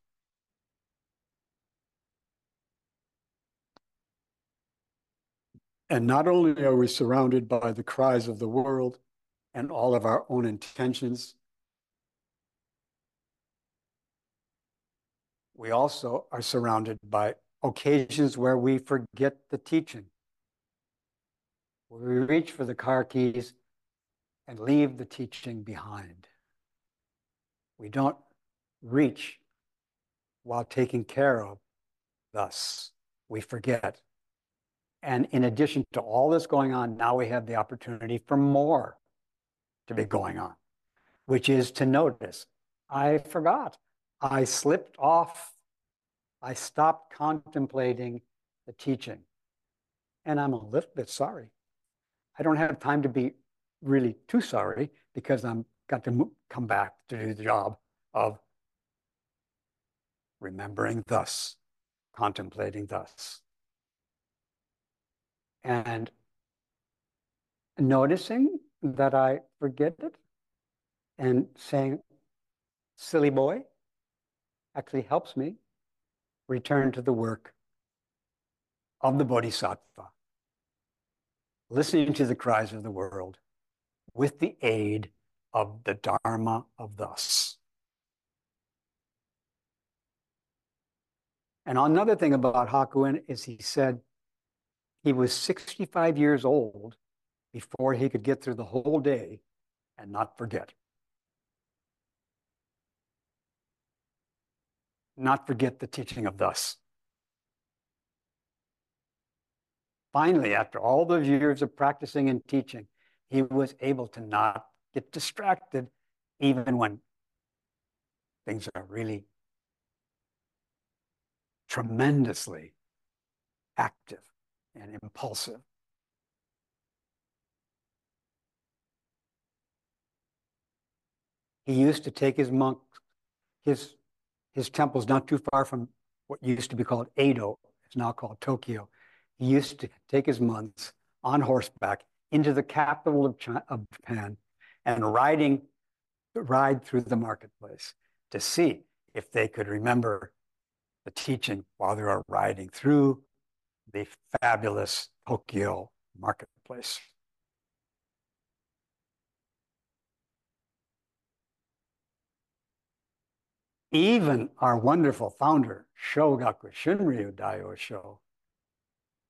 And 5.89 6.07
not 6.07 6.27
only 6.27 6.65
are 6.65 6.75
we 6.75 6.89
surrounded 6.89 7.49
by 7.49 7.73
the 7.73 7.85
cries 7.85 8.27
of 8.27 8.39
the 8.39 8.49
world 8.49 8.99
and 9.55 9.71
all 9.71 9.95
of 9.95 10.05
our 10.05 10.25
own 10.29 10.45
intentions, 10.45 11.37
we 15.57 15.71
also 15.71 16.27
are 16.33 16.43
surrounded 16.43 16.99
by 17.03 17.37
occasions 17.63 18.37
where 18.37 18.59
we 18.59 18.79
forget 18.79 19.37
the 19.51 19.59
teaching. 19.59 20.07
We 21.89 22.19
reach 22.19 22.51
for 22.51 22.65
the 22.65 22.75
car 22.75 23.05
keys 23.05 23.55
and 24.49 24.59
leave 24.59 24.99
the 24.99 25.05
teaching 25.05 25.63
behind. 25.63 26.29
We 27.79 27.89
don't 27.89 28.17
reach 28.83 29.39
while 30.43 30.65
taking 30.65 31.05
care 31.05 31.45
of 31.45 31.59
thus. 32.33 32.91
We 33.29 33.41
forget. 33.41 34.01
And 35.07 35.29
in 35.31 35.45
addition 35.45 35.87
to 35.93 36.01
all 36.01 36.29
this 36.29 36.49
going 36.49 36.75
on, 36.75 36.97
now 36.97 37.15
we 37.15 37.29
have 37.29 37.47
the 37.47 37.55
opportunity 37.55 38.19
for 38.19 38.37
more 38.37 38.99
to 39.87 39.95
be 39.95 40.05
going 40.05 40.37
on, 40.37 40.55
which 41.27 41.49
is 41.49 41.71
to 41.71 41.87
notice 41.87 42.47
I 42.91 43.19
forgot. 43.19 43.79
I 44.21 44.43
slipped 44.43 44.97
off. 44.99 45.53
I 46.43 46.55
stopped 46.55 47.15
contemplating 47.15 48.23
the 48.67 48.73
teaching. 48.73 49.21
And 50.25 50.41
I'm 50.41 50.53
a 50.53 50.65
little 50.65 50.91
bit 50.97 51.09
sorry. 51.09 51.51
I 52.37 52.43
don't 52.43 52.57
have 52.57 52.81
time 52.81 53.03
to 53.03 53.09
be 53.09 53.35
really 53.83 54.17
too 54.27 54.41
sorry 54.41 54.91
because 55.15 55.45
I'm 55.45 55.67
got 55.89 56.03
to 56.05 56.31
come 56.51 56.67
back 56.67 56.95
to 57.11 57.17
do 57.17 57.33
the 57.33 57.45
job 57.45 57.77
of 58.13 58.41
remembering 60.41 61.05
thus, 61.07 61.55
contemplating 62.13 62.87
thus. 62.87 63.43
And 65.67 66.13
noticing 67.77 68.61
that 68.85 69.15
I 69.15 69.41
forget 69.59 69.97
it 69.99 70.15
and 71.19 71.49
saying, 71.57 71.99
silly 72.95 73.31
boy, 73.31 73.65
actually 74.77 75.03
helps 75.03 75.37
me 75.37 75.57
return 76.47 76.93
to 76.93 77.03
the 77.03 77.13
work 77.13 77.53
of 79.01 79.19
the 79.19 79.25
Bodhisattva, 79.25 80.11
listening 81.69 82.13
to 82.13 82.27
the 82.27 82.37
cries 82.37 82.73
of 82.73 82.85
the 82.85 82.93
world 82.93 83.39
with 84.15 84.39
the 84.39 84.57
aid 84.63 85.11
of 85.53 85.83
the 85.83 85.95
Dharma 85.95 86.67
of 86.79 86.97
thus. 86.97 87.57
And 91.65 91.77
another 91.77 92.15
thing 92.15 92.35
about 92.35 92.69
Hakuin 92.69 93.25
is 93.27 93.43
he 93.43 93.59
said 93.61 93.99
he 95.07 95.13
was 95.13 95.33
65 95.33 96.19
years 96.19 96.45
old 96.45 96.97
before 97.53 97.95
he 97.95 98.09
could 98.09 98.25
get 98.25 98.43
through 98.43 98.57
the 98.57 98.65
whole 98.65 98.99
day 98.99 99.39
and 99.97 100.11
not 100.11 100.37
forget. 100.37 100.73
Not 105.17 105.47
forget 105.47 105.79
the 105.79 105.87
teaching 105.87 106.27
of 106.27 106.39
thus. 106.39 106.75
Finally, 110.13 110.57
after 110.57 110.81
all 110.81 111.05
those 111.05 111.29
years 111.29 111.63
of 111.63 111.77
practicing 111.77 112.29
and 112.29 112.45
teaching, 112.49 112.89
he 113.31 113.43
was 113.43 113.77
able 113.79 114.09
to 114.09 114.21
not 114.21 114.65
get 114.93 115.13
distracted 115.13 115.87
even 116.41 116.79
when 116.79 116.99
things 118.45 118.69
are 118.75 118.85
really 118.89 119.23
tremendously 121.69 122.75
active 123.77 124.19
and 124.81 124.99
impulsive. 125.03 125.61
He 131.65 131.75
used 131.75 132.05
to 132.05 132.11
take 132.11 132.37
his 132.37 132.51
monks, 132.51 132.85
his, 133.65 133.95
his 134.55 134.71
temple's 134.71 135.09
not 135.09 135.27
too 135.27 135.41
far 135.51 135.65
from 135.65 135.89
what 136.29 136.43
used 136.43 136.71
to 136.71 136.77
be 136.77 136.85
called 136.85 137.09
Edo. 137.17 137.59
It's 137.85 137.97
now 137.97 138.13
called 138.13 138.41
Tokyo. 138.41 138.89
He 139.39 139.47
used 139.47 139.81
to 139.81 139.89
take 140.09 140.27
his 140.27 140.41
monks 140.41 140.93
on 141.25 141.41
horseback 141.41 142.05
into 142.31 142.53
the 142.53 142.63
capital 142.63 143.27
of, 143.27 143.39
China, 143.39 143.65
of 143.69 143.87
Japan 143.91 144.37
and 144.85 145.13
riding, 145.13 145.63
ride 146.35 146.85
through 146.85 147.03
the 147.03 147.17
marketplace 147.17 147.95
to 148.31 148.39
see 148.39 148.83
if 149.15 149.33
they 149.33 149.49
could 149.49 149.67
remember 149.67 150.33
the 151.05 151.11
teaching 151.11 151.65
while 151.79 151.97
they 151.97 152.03
were 152.03 152.23
riding 152.29 152.69
through 152.69 153.23
the 153.93 154.07
fabulous 154.41 155.09
Tokyo 155.29 155.91
marketplace. 156.19 157.01
Even 163.93 164.51
our 164.59 164.77
wonderful 164.77 165.31
founder, 165.31 165.87
Shogaku 165.97 166.73
Shunryu 166.73 167.33
Daiosho, 167.33 168.19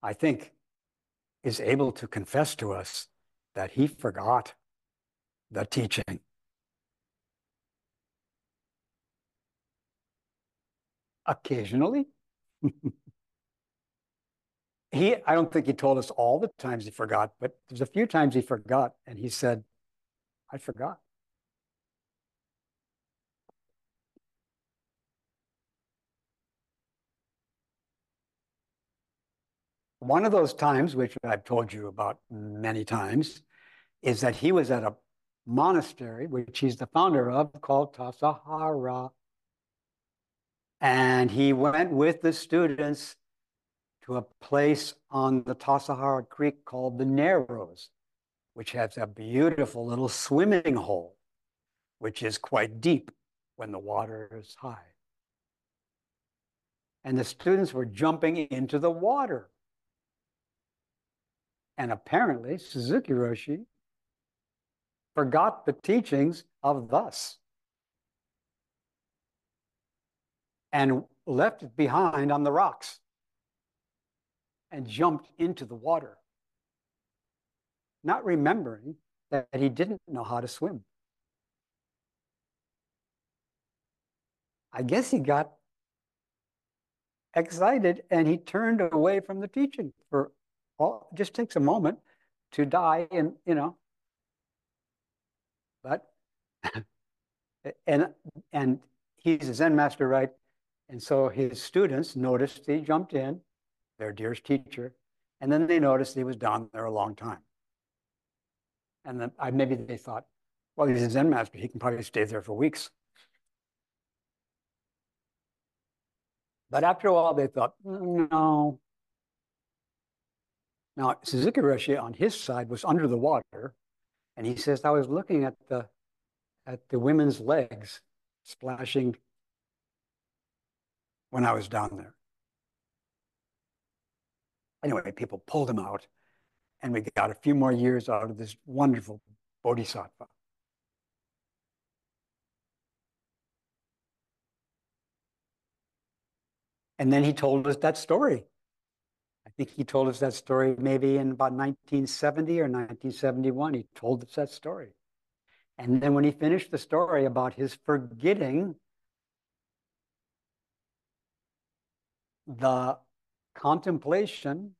I 0.02 0.12
think 0.12 0.52
is 1.44 1.60
able 1.60 1.92
to 1.92 2.08
confess 2.08 2.56
to 2.56 2.72
us 2.72 3.06
that 3.54 3.72
he 3.72 3.86
forgot 3.86 4.54
the 5.50 5.64
teaching. 5.64 6.20
Occasionally. 11.26 12.08
he, 14.92 15.16
I 15.26 15.34
don't 15.34 15.52
think 15.52 15.66
he 15.66 15.72
told 15.72 15.98
us 15.98 16.10
all 16.10 16.38
the 16.38 16.50
times 16.58 16.84
he 16.84 16.90
forgot, 16.90 17.32
but 17.40 17.56
there's 17.68 17.80
a 17.80 17.86
few 17.86 18.06
times 18.06 18.34
he 18.34 18.42
forgot, 18.42 18.92
and 19.06 19.18
he 19.18 19.28
said, 19.28 19.64
I 20.52 20.58
forgot. 20.58 20.98
One 29.98 30.24
of 30.24 30.30
those 30.30 30.54
times, 30.54 30.94
which 30.94 31.16
I've 31.24 31.44
told 31.44 31.72
you 31.72 31.88
about 31.88 32.18
many 32.30 32.84
times, 32.84 33.42
is 34.02 34.20
that 34.20 34.36
he 34.36 34.52
was 34.52 34.70
at 34.70 34.84
a 34.84 34.94
monastery, 35.46 36.28
which 36.28 36.60
he's 36.60 36.76
the 36.76 36.86
founder 36.86 37.28
of, 37.28 37.60
called 37.60 37.96
Tassajara. 37.96 39.10
And 40.80 41.30
he 41.30 41.52
went 41.52 41.90
with 41.90 42.22
the 42.22 42.32
students 42.32 43.16
to 44.06 44.16
a 44.16 44.22
place 44.22 44.94
on 45.10 45.42
the 45.44 45.54
Tassajara 45.54 46.28
Creek 46.28 46.64
called 46.64 46.96
the 46.96 47.04
Narrows, 47.04 47.90
which 48.54 48.72
has 48.72 48.96
a 48.96 49.06
beautiful 49.06 49.84
little 49.84 50.08
swimming 50.08 50.76
hole, 50.76 51.16
which 51.98 52.22
is 52.22 52.38
quite 52.38 52.80
deep 52.80 53.10
when 53.56 53.72
the 53.72 53.78
water 53.78 54.30
is 54.38 54.56
high. 54.60 54.78
And 57.04 57.18
the 57.18 57.24
students 57.24 57.72
were 57.72 57.84
jumping 57.84 58.36
into 58.36 58.78
the 58.78 58.90
water. 58.90 59.50
And 61.76 61.90
apparently, 61.90 62.58
Suzuki 62.58 63.12
Roshi 63.12 63.64
forgot 65.14 65.66
the 65.66 65.72
teachings 65.72 66.44
of 66.62 66.88
thus 66.88 67.38
and 70.72 71.04
left 71.26 71.62
it 71.62 71.76
behind 71.76 72.30
on 72.30 72.44
the 72.44 72.52
rocks. 72.52 73.00
And 74.76 74.86
jumped 74.86 75.30
into 75.38 75.64
the 75.64 75.74
water, 75.74 76.18
not 78.04 78.22
remembering 78.26 78.96
that 79.30 79.48
he 79.56 79.70
didn't 79.70 80.02
know 80.06 80.22
how 80.22 80.38
to 80.38 80.46
swim. 80.46 80.84
I 84.74 84.82
guess 84.82 85.10
he 85.10 85.18
got 85.18 85.52
excited 87.34 88.02
and 88.10 88.28
he 88.28 88.36
turned 88.36 88.82
away 88.92 89.20
from 89.20 89.40
the 89.40 89.48
teaching 89.48 89.94
for 90.10 90.32
all 90.78 91.08
just 91.14 91.32
takes 91.32 91.56
a 91.56 91.60
moment 91.60 91.98
to 92.52 92.66
die 92.66 93.08
and 93.10 93.32
you 93.46 93.54
know 93.54 93.76
but 95.82 96.06
and 97.86 98.08
and 98.52 98.80
he's 99.16 99.48
a 99.50 99.54
zen 99.54 99.76
master 99.76 100.08
right 100.08 100.30
and 100.88 101.02
so 101.02 101.28
his 101.28 101.62
students 101.62 102.16
noticed 102.16 102.64
he 102.66 102.80
jumped 102.80 103.12
in 103.12 103.40
their 103.98 104.12
dearest 104.12 104.44
teacher 104.44 104.94
and 105.40 105.50
then 105.50 105.66
they 105.66 105.78
noticed 105.78 106.14
he 106.14 106.24
was 106.24 106.36
down 106.36 106.68
there 106.72 106.84
a 106.84 106.92
long 106.92 107.14
time 107.14 107.40
and 109.04 109.20
then 109.20 109.30
I, 109.38 109.50
maybe 109.50 109.74
they 109.74 109.96
thought 109.96 110.24
well 110.76 110.86
he's 110.86 111.02
a 111.02 111.10
zen 111.10 111.30
master 111.30 111.58
he 111.58 111.68
can 111.68 111.80
probably 111.80 112.02
stay 112.02 112.24
there 112.24 112.42
for 112.42 112.54
weeks 112.54 112.90
But 116.70 116.84
after 116.84 117.08
a 117.08 117.14
while, 117.14 117.34
they 117.34 117.46
thought, 117.46 117.74
no. 117.84 118.80
Now, 120.96 121.16
Suzuki 121.22 121.60
Roshi 121.60 122.00
on 122.00 122.14
his 122.14 122.38
side 122.38 122.68
was 122.68 122.84
under 122.84 123.06
the 123.06 123.16
water, 123.16 123.74
and 124.36 124.46
he 124.46 124.56
says, 124.56 124.84
I 124.84 124.90
was 124.90 125.08
looking 125.08 125.44
at 125.44 125.54
the 125.68 125.88
at 126.66 126.88
the 126.88 126.98
women's 126.98 127.40
legs 127.40 128.00
splashing 128.42 129.16
when 131.30 131.46
I 131.46 131.52
was 131.52 131.68
down 131.68 131.96
there. 131.96 132.15
Anyway, 134.86 135.10
people 135.10 135.42
pulled 135.48 135.68
him 135.68 135.80
out, 135.80 136.06
and 136.80 136.92
we 136.92 137.00
got 137.16 137.32
a 137.32 137.34
few 137.34 137.56
more 137.56 137.72
years 137.72 138.08
out 138.08 138.30
of 138.30 138.38
this 138.38 138.54
wonderful 138.66 139.20
bodhisattva. 139.64 140.28
And 147.00 147.12
then 147.12 147.24
he 147.24 147.32
told 147.32 147.66
us 147.66 147.78
that 147.78 147.98
story. 147.98 148.44
I 149.44 149.50
think 149.56 149.70
he 149.70 149.82
told 149.82 150.06
us 150.06 150.20
that 150.20 150.34
story 150.34 150.76
maybe 150.78 151.16
in 151.16 151.32
about 151.32 151.50
1970 151.50 152.60
or 152.60 152.68
1971. 152.68 153.74
He 153.74 153.86
told 153.96 154.22
us 154.22 154.36
that 154.36 154.50
story. 154.50 154.90
And 155.78 156.00
then 156.00 156.14
when 156.14 156.22
he 156.22 156.30
finished 156.30 156.70
the 156.70 156.78
story 156.78 157.24
about 157.24 157.54
his 157.54 157.76
forgetting 157.84 158.76
the 162.46 162.98
contemplation 163.56 164.74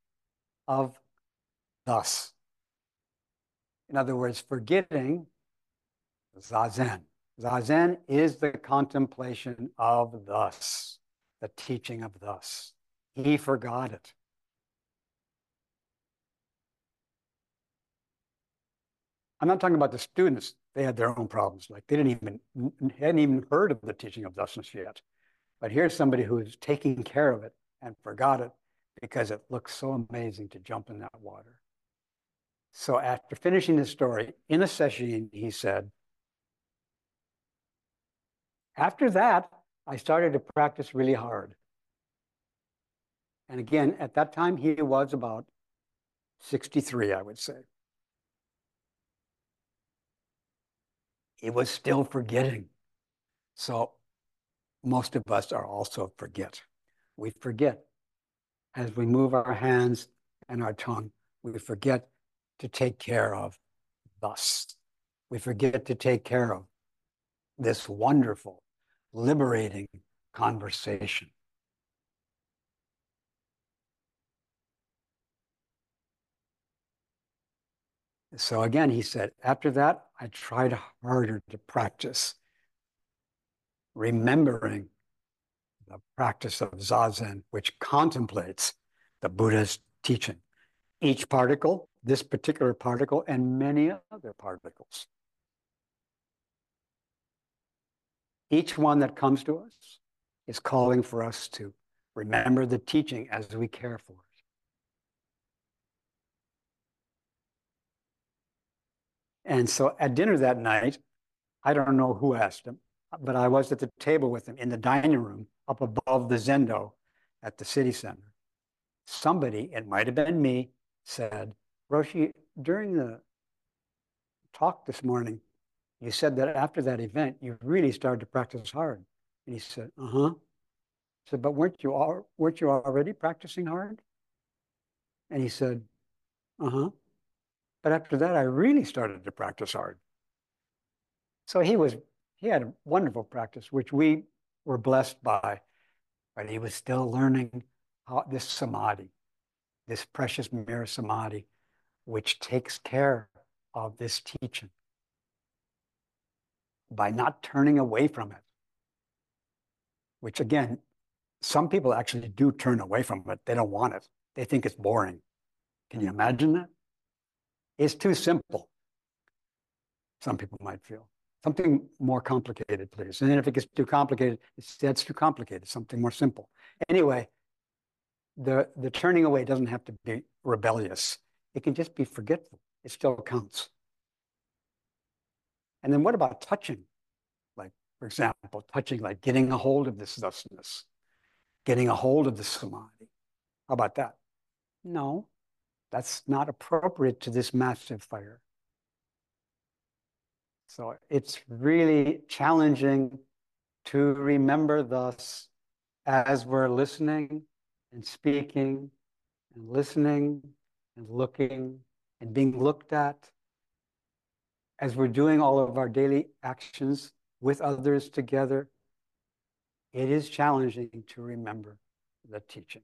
of 0.68 0.98
thus. 1.86 2.32
In 3.88 3.96
other 3.96 4.14
words, 4.14 4.40
forgetting 4.40 5.26
zazen. 6.40 7.00
Zazen 7.40 7.98
is 8.08 8.36
the 8.36 8.52
contemplation 8.52 9.70
of 9.78 10.26
thus 10.26 10.98
the 11.40 11.50
teaching 11.56 12.02
of 12.02 12.12
thus. 12.20 12.72
He 13.14 13.36
forgot 13.36 13.92
it. 13.92 14.14
I'm 19.40 19.48
not 19.48 19.60
talking 19.60 19.76
about 19.76 19.92
the 19.92 19.98
students. 19.98 20.54
They 20.74 20.82
had 20.82 20.96
their 20.96 21.18
own 21.18 21.28
problems. 21.28 21.68
Like 21.68 21.84
they 21.86 21.96
didn't 21.96 22.12
even 22.12 22.40
hadn't 22.98 23.18
even 23.18 23.46
heard 23.50 23.70
of 23.70 23.80
the 23.82 23.92
teaching 23.92 24.24
of 24.24 24.34
thusness 24.34 24.74
yet. 24.74 25.00
But 25.60 25.72
here's 25.72 25.94
somebody 25.94 26.22
who's 26.22 26.56
taking 26.56 27.02
care 27.02 27.30
of 27.30 27.44
it 27.44 27.52
and 27.82 27.94
forgot 28.02 28.40
it 28.40 28.50
because 29.00 29.30
it 29.30 29.42
looks 29.50 29.74
so 29.74 30.06
amazing 30.10 30.48
to 30.50 30.58
jump 30.58 30.90
in 30.90 30.98
that 31.00 31.20
water. 31.20 31.60
So 32.72 32.98
after 32.98 33.36
finishing 33.36 33.76
the 33.76 33.86
story 33.86 34.34
in 34.48 34.62
a 34.62 34.66
session, 34.66 35.30
he 35.32 35.50
said, 35.50 35.90
after 38.76 39.08
that, 39.10 39.48
I 39.86 39.96
started 39.96 40.32
to 40.34 40.40
practice 40.40 40.94
really 40.94 41.14
hard. 41.14 41.54
And 43.48 43.60
again, 43.60 43.96
at 43.98 44.14
that 44.14 44.32
time, 44.32 44.56
he 44.56 44.74
was 44.74 45.12
about 45.12 45.46
63, 46.40 47.12
I 47.12 47.22
would 47.22 47.38
say. 47.38 47.54
He 51.36 51.50
was 51.50 51.70
still 51.70 52.04
forgetting. 52.04 52.66
So 53.54 53.92
most 54.84 55.16
of 55.16 55.22
us 55.30 55.52
are 55.52 55.66
also 55.66 56.12
forget. 56.18 56.60
We 57.16 57.30
forget 57.40 57.84
as 58.76 58.94
we 58.94 59.06
move 59.06 59.32
our 59.34 59.54
hands 59.54 60.08
and 60.48 60.62
our 60.62 60.74
tongue, 60.74 61.10
we 61.42 61.58
forget 61.58 62.08
to 62.58 62.68
take 62.68 62.98
care 62.98 63.34
of 63.34 63.58
thus. 64.20 64.76
We 65.30 65.38
forget 65.38 65.86
to 65.86 65.94
take 65.94 66.24
care 66.24 66.54
of 66.54 66.64
this 67.58 67.88
wonderful 67.88 68.62
liberating 69.12 69.88
conversation. 70.34 71.30
So 78.36 78.62
again, 78.62 78.90
he 78.90 79.00
said, 79.00 79.30
after 79.42 79.70
that, 79.70 80.04
I 80.20 80.26
tried 80.26 80.78
harder 81.02 81.42
to 81.48 81.58
practice, 81.58 82.34
remembering 83.94 84.90
the 85.88 85.98
practice 86.16 86.60
of 86.60 86.72
Zazen, 86.72 87.42
which 87.50 87.78
contemplates 87.78 88.74
the 89.22 89.28
Buddha's 89.28 89.78
teaching. 90.02 90.36
Each 91.00 91.28
particle, 91.28 91.88
this 92.02 92.22
particular 92.22 92.74
particle, 92.74 93.24
and 93.26 93.58
many 93.58 93.92
other 94.10 94.32
particles. 94.38 95.06
Each 98.50 98.78
one 98.78 99.00
that 99.00 99.16
comes 99.16 99.44
to 99.44 99.58
us 99.58 99.98
is 100.46 100.60
calling 100.60 101.02
for 101.02 101.22
us 101.22 101.48
to 101.48 101.74
remember 102.14 102.64
the 102.64 102.78
teaching 102.78 103.28
as 103.30 103.54
we 103.54 103.68
care 103.68 103.98
for 103.98 104.12
it. 104.12 104.18
And 109.44 109.68
so 109.68 109.96
at 109.98 110.14
dinner 110.14 110.38
that 110.38 110.58
night, 110.58 110.98
I 111.62 111.74
don't 111.74 111.96
know 111.96 112.14
who 112.14 112.34
asked 112.34 112.66
him, 112.66 112.78
but 113.22 113.36
I 113.36 113.48
was 113.48 113.72
at 113.72 113.78
the 113.78 113.90
table 113.98 114.30
with 114.30 114.46
him 114.46 114.56
in 114.58 114.68
the 114.68 114.76
dining 114.76 115.18
room 115.18 115.46
up 115.68 115.80
above 115.80 116.28
the 116.28 116.36
Zendo 116.36 116.92
at 117.42 117.58
the 117.58 117.64
city 117.64 117.92
center. 117.92 118.32
Somebody, 119.06 119.70
it 119.72 119.86
might 119.86 120.06
have 120.06 120.14
been 120.14 120.40
me, 120.40 120.70
said, 121.04 121.54
Roshi, 121.90 122.32
during 122.60 122.94
the 122.94 123.20
talk 124.52 124.86
this 124.86 125.04
morning, 125.04 125.40
you 126.00 126.10
said 126.10 126.36
that 126.36 126.48
after 126.56 126.82
that 126.82 127.00
event, 127.00 127.36
you 127.40 127.56
really 127.62 127.92
started 127.92 128.20
to 128.20 128.26
practice 128.26 128.70
hard. 128.70 129.04
And 129.46 129.54
he 129.54 129.60
said, 129.60 129.90
uh 130.00 130.06
huh. 130.06 130.30
I 130.30 131.30
said, 131.30 131.42
but 131.42 131.52
weren't 131.52 131.82
you, 131.82 131.94
all, 131.94 132.28
weren't 132.38 132.60
you 132.60 132.70
already 132.70 133.12
practicing 133.12 133.66
hard? 133.66 134.02
And 135.30 135.42
he 135.42 135.48
said, 135.48 135.82
uh 136.60 136.70
huh. 136.70 136.90
But 137.82 137.92
after 137.92 138.16
that, 138.16 138.34
I 138.36 138.42
really 138.42 138.84
started 138.84 139.24
to 139.24 139.30
practice 139.30 139.72
hard. 139.72 139.98
So 141.46 141.60
he 141.60 141.76
was, 141.76 141.96
he 142.36 142.48
had 142.48 142.62
a 142.62 142.72
wonderful 142.84 143.24
practice, 143.24 143.72
which 143.72 143.92
we 143.92 144.24
were 144.64 144.78
blessed 144.78 145.22
by, 145.22 145.60
but 146.34 146.48
he 146.48 146.58
was 146.58 146.74
still 146.74 147.10
learning 147.10 147.64
how 148.06 148.24
this 148.30 148.44
samadhi, 148.44 149.10
this 149.88 150.04
precious 150.04 150.52
mirror 150.52 150.86
samadhi, 150.86 151.46
which 152.04 152.38
takes 152.38 152.78
care 152.78 153.28
of 153.74 153.96
this 153.96 154.20
teaching 154.20 154.70
by 156.90 157.10
not 157.10 157.42
turning 157.42 157.78
away 157.78 158.06
from 158.06 158.32
it. 158.32 158.38
Which 160.20 160.40
again, 160.40 160.78
some 161.42 161.68
people 161.68 161.94
actually 161.94 162.28
do 162.28 162.52
turn 162.52 162.80
away 162.80 163.02
from 163.02 163.24
it. 163.28 163.40
They 163.44 163.54
don't 163.54 163.70
want 163.70 163.94
it. 163.94 164.08
They 164.34 164.44
think 164.44 164.66
it's 164.66 164.74
boring. 164.74 165.20
Can 165.90 166.00
you 166.00 166.08
imagine 166.08 166.52
that? 166.54 166.68
It's 167.78 167.94
too 167.94 168.14
simple. 168.14 168.68
Some 170.20 170.36
people 170.36 170.58
might 170.62 170.82
feel. 170.82 171.08
Something 171.46 171.86
more 172.00 172.20
complicated, 172.20 172.90
please. 172.90 173.20
And 173.20 173.30
then 173.30 173.38
if 173.38 173.46
it 173.46 173.54
gets 173.54 173.68
too 173.76 173.86
complicated, 173.86 174.40
that's 174.80 175.04
too 175.04 175.14
complicated, 175.14 175.68
something 175.68 176.00
more 176.00 176.10
simple. 176.10 176.48
Anyway, 176.88 177.28
the, 178.36 178.68
the 178.76 178.90
turning 178.90 179.24
away 179.24 179.44
doesn't 179.44 179.68
have 179.68 179.84
to 179.84 179.92
be 180.04 180.22
rebellious. 180.42 181.18
It 181.54 181.62
can 181.62 181.72
just 181.72 181.94
be 181.94 182.04
forgetful. 182.04 182.58
It 182.82 182.90
still 182.90 183.14
counts. 183.14 183.68
And 185.84 185.92
then 185.92 186.02
what 186.02 186.16
about 186.16 186.40
touching? 186.40 186.82
Like, 187.56 187.70
for 188.00 188.06
example, 188.06 188.66
touching, 188.74 188.98
like 188.98 189.20
getting 189.20 189.52
a 189.52 189.56
hold 189.56 189.86
of 189.86 189.98
this 189.98 190.16
thusness, 190.16 190.82
getting 191.64 191.88
a 191.88 191.94
hold 191.94 192.26
of 192.26 192.36
the 192.36 192.42
samadhi. 192.42 193.08
How 193.68 193.74
about 193.74 193.94
that? 193.94 194.16
No, 194.82 195.28
that's 195.92 196.24
not 196.26 196.48
appropriate 196.48 197.20
to 197.20 197.30
this 197.30 197.54
massive 197.54 198.02
fire. 198.02 198.40
So 200.66 200.96
it's 201.08 201.40
really 201.48 202.20
challenging 202.28 203.18
to 203.86 203.98
remember 203.98 204.82
thus 204.82 205.48
as 206.06 206.44
we're 206.44 206.68
listening 206.68 207.42
and 207.92 208.04
speaking 208.04 208.90
and 209.54 209.68
listening 209.68 210.42
and 210.96 211.08
looking 211.08 211.80
and 212.20 212.34
being 212.34 212.62
looked 212.62 212.92
at 212.92 213.30
as 214.78 214.94
we're 214.94 215.08
doing 215.08 215.40
all 215.40 215.58
of 215.58 215.78
our 215.78 215.88
daily 215.88 216.28
actions 216.42 217.12
with 217.40 217.60
others 217.60 218.08
together, 218.08 218.68
it 219.92 220.10
is 220.10 220.28
challenging 220.28 221.04
to 221.08 221.22
remember 221.22 221.78
the 222.28 222.40
teaching. 222.40 222.82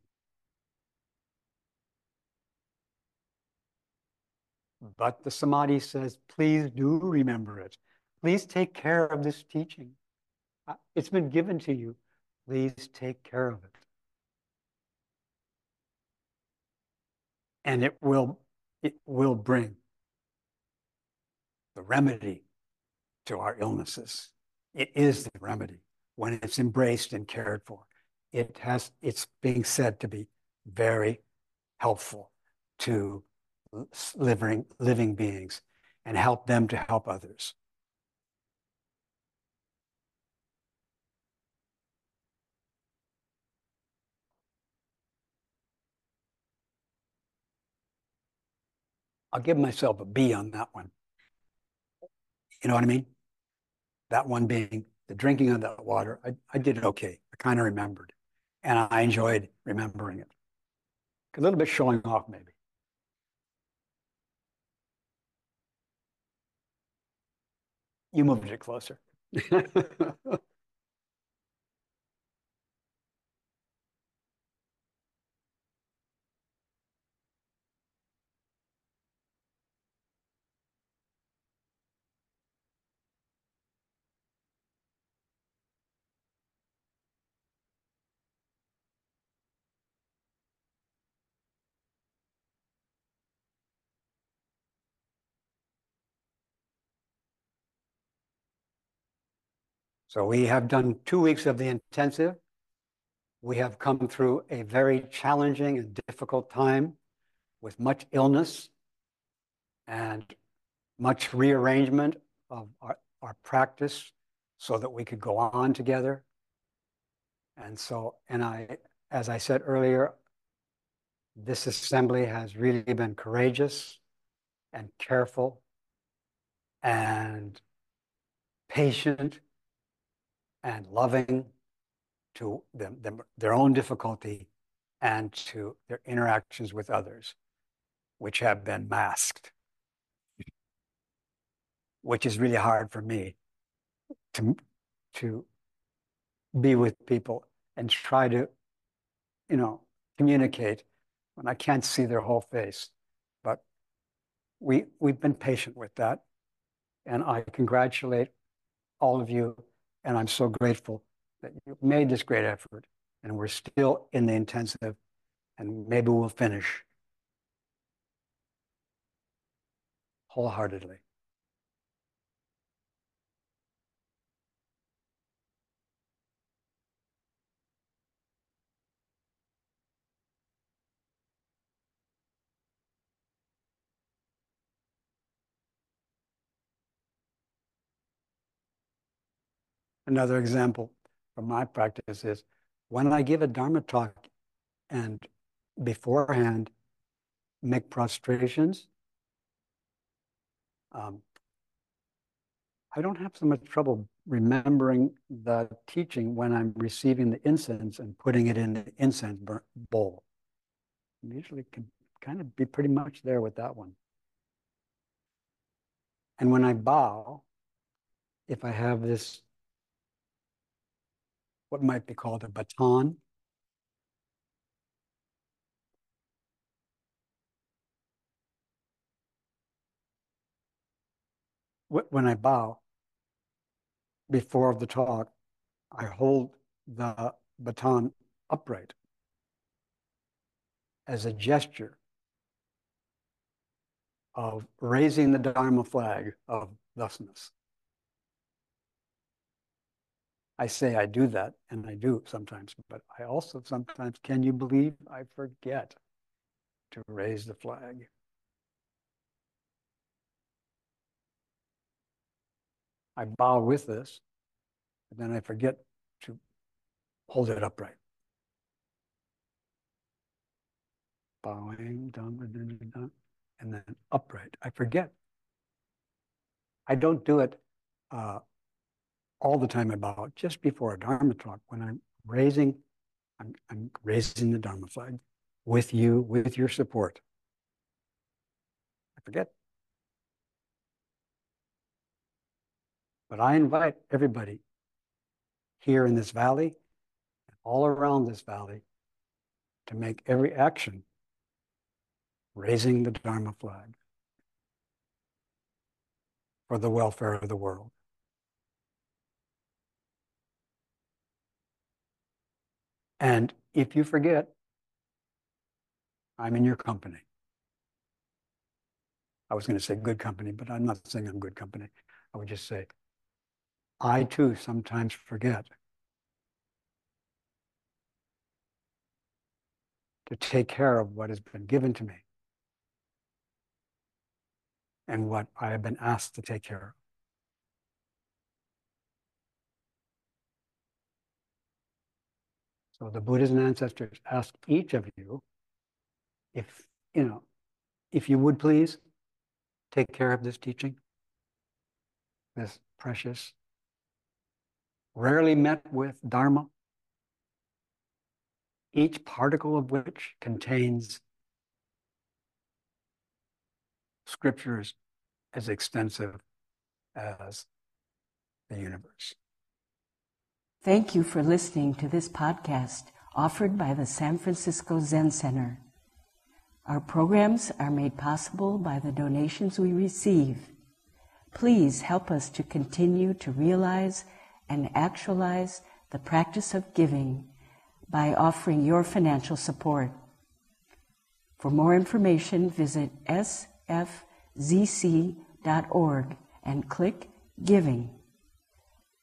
But 4.97 5.23
the 5.23 5.31
Samadhi 5.31 5.79
says, 5.79 6.19
please 6.29 6.71
do 6.71 6.99
remember 6.99 7.61
it. 7.61 7.77
Please 8.21 8.45
take 8.45 8.75
care 8.75 9.07
of 9.07 9.23
this 9.23 9.45
teaching. 9.45 9.93
Uh, 10.67 10.75
it's 10.97 11.09
been 11.09 11.29
given 11.29 11.59
to 11.61 11.73
you. 11.73 11.97
Please 12.49 12.89
take 12.93 13.23
care 13.23 13.49
of 13.49 13.63
it. 13.65 13.71
And 17.65 17.85
it 17.85 17.97
will, 18.01 18.41
it 18.83 18.95
will 19.07 19.37
bring 19.37 19.77
the 21.77 21.83
remedy 21.83 22.43
to 23.27 23.39
our 23.39 23.57
illnesses. 23.61 24.31
It 24.75 24.91
is 24.97 25.25
the 25.25 25.31
remedy 25.41 25.79
when 26.17 26.41
it's 26.43 26.59
embraced 26.59 27.13
and 27.13 27.29
cared 27.29 27.63
for. 27.65 27.85
It 28.33 28.59
has, 28.59 28.91
it's 29.01 29.29
being 29.43 29.63
said 29.63 30.01
to 30.01 30.09
be 30.09 30.27
very 30.67 31.21
helpful 31.79 32.31
to 32.81 33.23
living, 34.17 34.67
living 34.79 35.15
beings 35.15 35.63
and 36.05 36.17
help 36.17 36.47
them 36.47 36.69
to 36.69 36.77
help 36.77 37.09
others. 37.09 37.55
I'll 49.33 49.41
give 49.41 49.57
myself 49.57 49.99
a 50.01 50.05
B 50.05 50.35
on 50.35 50.51
that 50.51 50.69
one. 50.73 50.91
You 52.63 52.69
know 52.69 52.75
what 52.75 52.85
I 52.85 52.87
mean? 52.87 53.07
That 54.11 54.29
one 54.29 54.47
being 54.47 54.85
the 55.09 55.15
drinking 55.15 55.51
of 55.51 55.63
that 55.63 55.85
water. 55.85 56.21
I, 56.25 56.35
I 56.53 56.59
did 56.59 56.85
okay. 56.85 57.19
I 57.33 57.37
kind 57.39 57.59
of 57.59 57.65
remembered. 57.65 58.13
And 58.63 58.79
I 58.79 59.01
enjoyed 59.01 59.49
remembering 59.65 60.21
it. 60.21 60.29
A 61.37 61.41
little 61.41 61.59
bit 61.59 61.69
showing 61.69 62.03
off, 62.05 62.29
maybe. 62.29 62.52
You 68.13 68.25
moved 68.25 68.51
it 68.51 68.61
closer. 68.61 68.99
So 100.13 100.27
we 100.27 100.45
have 100.45 100.69
done 100.69 100.97
two 101.07 101.23
weeks 101.23 101.47
of 101.47 101.57
the 101.57 101.69
intensive. 101.69 102.35
We 103.41 103.57
have 103.57 103.79
come 103.79 104.09
through 104.09 104.45
a 104.51 104.61
very 104.61 105.07
challenging 105.11 105.79
and 105.79 105.99
difficult 106.07 106.51
time 106.51 106.99
with 107.63 107.81
much 107.81 108.05
illness 108.13 108.69
and 109.89 110.23
much 110.99 111.33
rearrangement 111.33 112.21
of 112.51 112.69
our, 112.83 112.99
our 113.23 113.35
practice 113.43 114.13
so 114.59 114.77
that 114.77 114.93
we 114.93 115.03
could 115.03 115.19
go 115.19 115.39
on 115.39 115.73
together. 115.73 116.25
And 117.57 117.79
so, 117.79 118.17
and 118.29 118.45
I, 118.45 118.77
as 119.11 119.31
I 119.31 119.39
said 119.39 119.63
earlier, 119.65 120.13
this 121.35 121.67
assembly 121.67 122.27
has 122.27 122.55
really 122.55 122.83
been 122.83 123.15
courageous 123.15 123.99
and 124.75 124.91
careful 124.99 125.63
and 126.83 127.59
patient 128.69 129.41
and 130.63 130.87
loving 130.87 131.47
to 132.37 132.63
them, 132.73 132.97
them, 133.03 133.21
their 133.37 133.53
own 133.53 133.73
difficulty 133.73 134.49
and 135.01 135.33
to 135.33 135.77
their 135.89 136.01
interactions 136.07 136.73
with 136.73 136.89
others, 136.89 137.35
which 138.19 138.39
have 138.39 138.65
been 138.65 138.89
masked, 138.89 139.53
which 142.03 142.25
is 142.25 142.39
really 142.39 142.57
hard 142.57 142.91
for 142.91 143.03
me 143.03 143.35
to, 144.35 144.57
to 145.15 145.45
be 146.59 146.75
with 146.75 147.05
people 147.07 147.45
and 147.77 147.91
try 147.91 148.29
to, 148.29 148.49
you 149.49 149.57
know, 149.57 149.81
communicate 150.17 150.85
when 151.35 151.49
I 151.49 151.55
can't 151.55 151.85
see 151.85 152.05
their 152.05 152.21
whole 152.21 152.43
face. 152.53 152.91
But 153.43 153.59
we, 154.61 154.85
we've 155.01 155.21
been 155.21 155.35
patient 155.35 155.77
with 155.77 155.95
that. 155.97 156.23
And 157.05 157.25
I 157.25 157.43
congratulate 157.53 158.29
all 159.01 159.21
of 159.21 159.29
you 159.29 159.57
and 160.05 160.17
I'm 160.17 160.29
so 160.29 160.49
grateful 160.49 161.03
that 161.43 161.53
you 161.67 161.77
made 161.81 162.09
this 162.09 162.23
great 162.23 162.45
effort 162.45 162.87
and 163.23 163.37
we're 163.37 163.49
still 163.49 164.09
in 164.13 164.27
the 164.27 164.35
intensive 164.35 164.97
and 165.59 165.89
maybe 165.89 166.11
we'll 166.11 166.29
finish 166.29 166.85
wholeheartedly. 170.29 170.97
Another 190.07 190.39
example 190.39 190.93
from 191.35 191.47
my 191.47 191.65
practice 191.65 192.25
is 192.25 192.45
when 192.89 193.13
I 193.13 193.23
give 193.23 193.43
a 193.43 193.47
Dharma 193.47 193.81
talk 193.81 194.15
and 194.91 195.21
beforehand 195.83 196.71
make 197.63 197.89
prostrations, 197.89 198.89
um, 200.93 201.23
I 202.95 203.01
don't 203.01 203.17
have 203.17 203.33
so 203.35 203.47
much 203.47 203.65
trouble 203.65 204.07
remembering 204.27 205.15
the 205.31 205.69
teaching 205.87 206.35
when 206.35 206.53
I'm 206.53 206.75
receiving 206.77 207.31
the 207.31 207.41
incense 207.49 207.99
and 207.99 208.19
putting 208.19 208.49
it 208.49 208.59
in 208.59 208.75
the 208.75 208.93
incense 208.99 209.41
bowl. 209.91 210.23
I 211.25 211.35
usually 211.35 211.65
can 211.73 211.87
kind 212.21 212.41
of 212.41 212.55
be 212.55 212.67
pretty 212.67 212.91
much 212.91 213.23
there 213.23 213.41
with 213.41 213.57
that 213.57 213.77
one. 213.77 213.93
And 216.39 216.51
when 216.51 216.65
I 216.65 216.75
bow, 216.75 217.43
if 218.49 218.65
I 218.65 218.71
have 218.71 219.01
this 219.01 219.41
what 221.73 221.83
might 221.83 222.07
be 222.07 222.13
called 222.13 222.45
a 222.45 222.49
baton. 222.51 223.17
When 231.89 232.27
I 232.27 232.35
bow 232.35 232.81
before 234.31 234.75
the 234.75 234.87
talk, 234.87 235.33
I 235.91 236.05
hold 236.05 236.51
the 236.87 237.33
baton 237.59 238.13
upright 238.51 238.93
as 241.07 241.25
a 241.25 241.33
gesture 241.33 241.97
of 244.35 244.67
raising 244.83 245.33
the 245.33 245.39
Dharma 245.39 245.85
flag 245.85 246.35
of 246.49 246.69
thusness. 246.99 247.51
I 250.59 250.67
say 250.67 250.97
I 250.97 251.07
do 251.07 251.27
that, 251.29 251.55
and 251.71 251.87
I 251.87 251.95
do 251.95 252.23
sometimes, 252.27 252.75
but 252.89 253.01
I 253.19 253.25
also 253.25 253.63
sometimes, 253.65 254.17
can 254.23 254.43
you 254.43 254.53
believe 254.53 254.95
I 255.11 255.23
forget 255.35 255.95
to 256.93 257.03
raise 257.09 257.47
the 257.47 257.55
flag? 257.55 258.09
I 263.17 263.25
bow 263.25 263.61
with 263.61 263.87
this, 263.87 264.21
and 265.11 265.19
then 265.19 265.37
I 265.37 265.41
forget 265.41 265.79
to 266.23 266.39
hold 267.29 267.51
it 267.51 267.63
upright. 267.63 267.97
Bowing, 271.43 272.11
down, 272.11 272.37
down, 272.95 273.11
and 273.61 273.75
then 273.75 273.97
upright. 274.13 274.57
I 274.63 274.71
forget. 274.71 275.13
I 276.87 276.95
don't 276.95 277.25
do 277.25 277.41
it 277.41 277.61
uh, 278.11 278.41
all 279.43 279.59
the 279.59 279.67
time 279.67 279.91
about 279.91 280.35
just 280.37 280.63
before 280.63 280.95
a 280.95 280.99
Dharma 280.99 281.35
talk 281.35 281.61
when 281.67 281.83
I'm 281.83 282.01
raising, 282.27 282.77
I'm, 283.41 283.55
I'm 283.69 283.91
raising 284.05 284.53
the 284.53 284.59
Dharma 284.59 284.87
flag 284.87 285.19
with 285.65 285.93
you, 285.93 286.21
with 286.21 286.57
your 286.57 286.69
support. 286.69 287.21
I 289.19 289.21
forget. 289.25 289.49
But 293.29 293.41
I 293.41 293.57
invite 293.57 293.97
everybody 294.13 294.61
here 295.81 296.07
in 296.07 296.15
this 296.15 296.31
valley, 296.31 296.77
and 297.49 297.57
all 297.65 297.85
around 297.85 298.27
this 298.27 298.43
valley, 298.43 298.83
to 299.89 299.97
make 299.97 300.23
every 300.27 300.53
action 300.53 301.03
raising 302.55 303.03
the 303.03 303.11
Dharma 303.11 303.55
flag 303.59 303.97
for 306.69 306.79
the 306.79 306.91
welfare 306.91 307.33
of 307.33 307.49
the 307.49 307.57
world. 307.57 307.91
And 313.23 313.53
if 313.73 313.95
you 313.95 314.03
forget, 314.03 314.49
I'm 316.41 316.57
in 316.57 316.65
your 316.65 316.75
company. 316.75 317.21
I 319.49 319.55
was 319.55 319.65
going 319.65 319.79
to 319.79 319.85
say 319.85 319.95
good 319.95 320.19
company, 320.19 320.51
but 320.51 320.69
I'm 320.69 320.85
not 320.85 321.07
saying 321.07 321.29
I'm 321.29 321.39
good 321.39 321.55
company. 321.55 321.87
I 322.35 322.39
would 322.39 322.49
just 322.49 322.67
say, 322.67 322.87
I 324.01 324.25
too 324.25 324.57
sometimes 324.57 325.13
forget 325.13 325.67
to 330.27 330.35
take 330.35 330.67
care 330.67 330.99
of 330.99 331.13
what 331.13 331.31
has 331.31 331.39
been 331.39 331.67
given 331.67 331.95
to 331.95 332.05
me 332.05 332.25
and 335.07 335.31
what 335.31 335.47
I 335.61 335.71
have 335.71 335.83
been 335.83 335.99
asked 336.01 336.35
to 336.35 336.43
take 336.43 336.65
care 336.65 336.95
of. 336.97 337.02
So 343.03 343.11
the 343.11 343.21
Buddhas 343.21 343.51
and 343.51 343.59
ancestors 343.59 344.17
ask 344.31 344.55
each 344.69 344.95
of 344.95 345.11
you 345.17 345.41
if, 346.55 346.83
you 347.15 347.25
know, 347.25 347.43
if 348.13 348.29
you 348.29 348.39
would 348.39 348.61
please 348.61 348.97
take 349.91 350.07
care 350.13 350.31
of 350.31 350.45
this 350.45 350.57
teaching, 350.57 350.95
this 352.55 352.79
precious, 353.01 353.55
rarely 355.17 355.57
met 355.57 355.83
with 355.93 356.21
Dharma, 356.29 356.69
each 358.93 359.25
particle 359.25 359.77
of 359.77 359.91
which 359.91 360.37
contains 360.41 361.19
scriptures 364.27 364.95
as 365.53 365.69
extensive 365.69 366.39
as 367.17 367.67
the 368.71 368.79
universe. 368.79 369.35
Thank 370.85 371.15
you 371.15 371.23
for 371.23 371.45
listening 371.45 371.95
to 371.95 372.09
this 372.09 372.29
podcast 372.29 373.05
offered 373.37 373.79
by 373.79 373.95
the 373.95 374.05
San 374.05 374.37
Francisco 374.37 374.99
Zen 374.99 375.31
Center. 375.31 375.79
Our 376.87 376.99
programs 376.99 377.71
are 377.79 377.93
made 377.93 378.17
possible 378.17 378.79
by 378.79 378.99
the 378.99 379.13
donations 379.13 379.79
we 379.79 379.93
receive. 379.93 380.57
Please 381.55 382.01
help 382.01 382.33
us 382.33 382.51
to 382.51 382.65
continue 382.65 383.33
to 383.35 383.53
realize 383.53 384.25
and 384.69 384.91
actualize 384.93 385.83
the 386.11 386.19
practice 386.19 386.75
of 386.75 386.95
giving 386.95 387.45
by 388.11 388.35
offering 388.35 388.85
your 388.85 389.05
financial 389.05 389.55
support. 389.55 390.11
For 391.61 391.71
more 391.71 391.95
information, 391.95 392.69
visit 392.69 393.13
sfzc.org 393.27 393.97
and 396.65 396.89
click 396.89 397.29
Giving. 397.63 398.11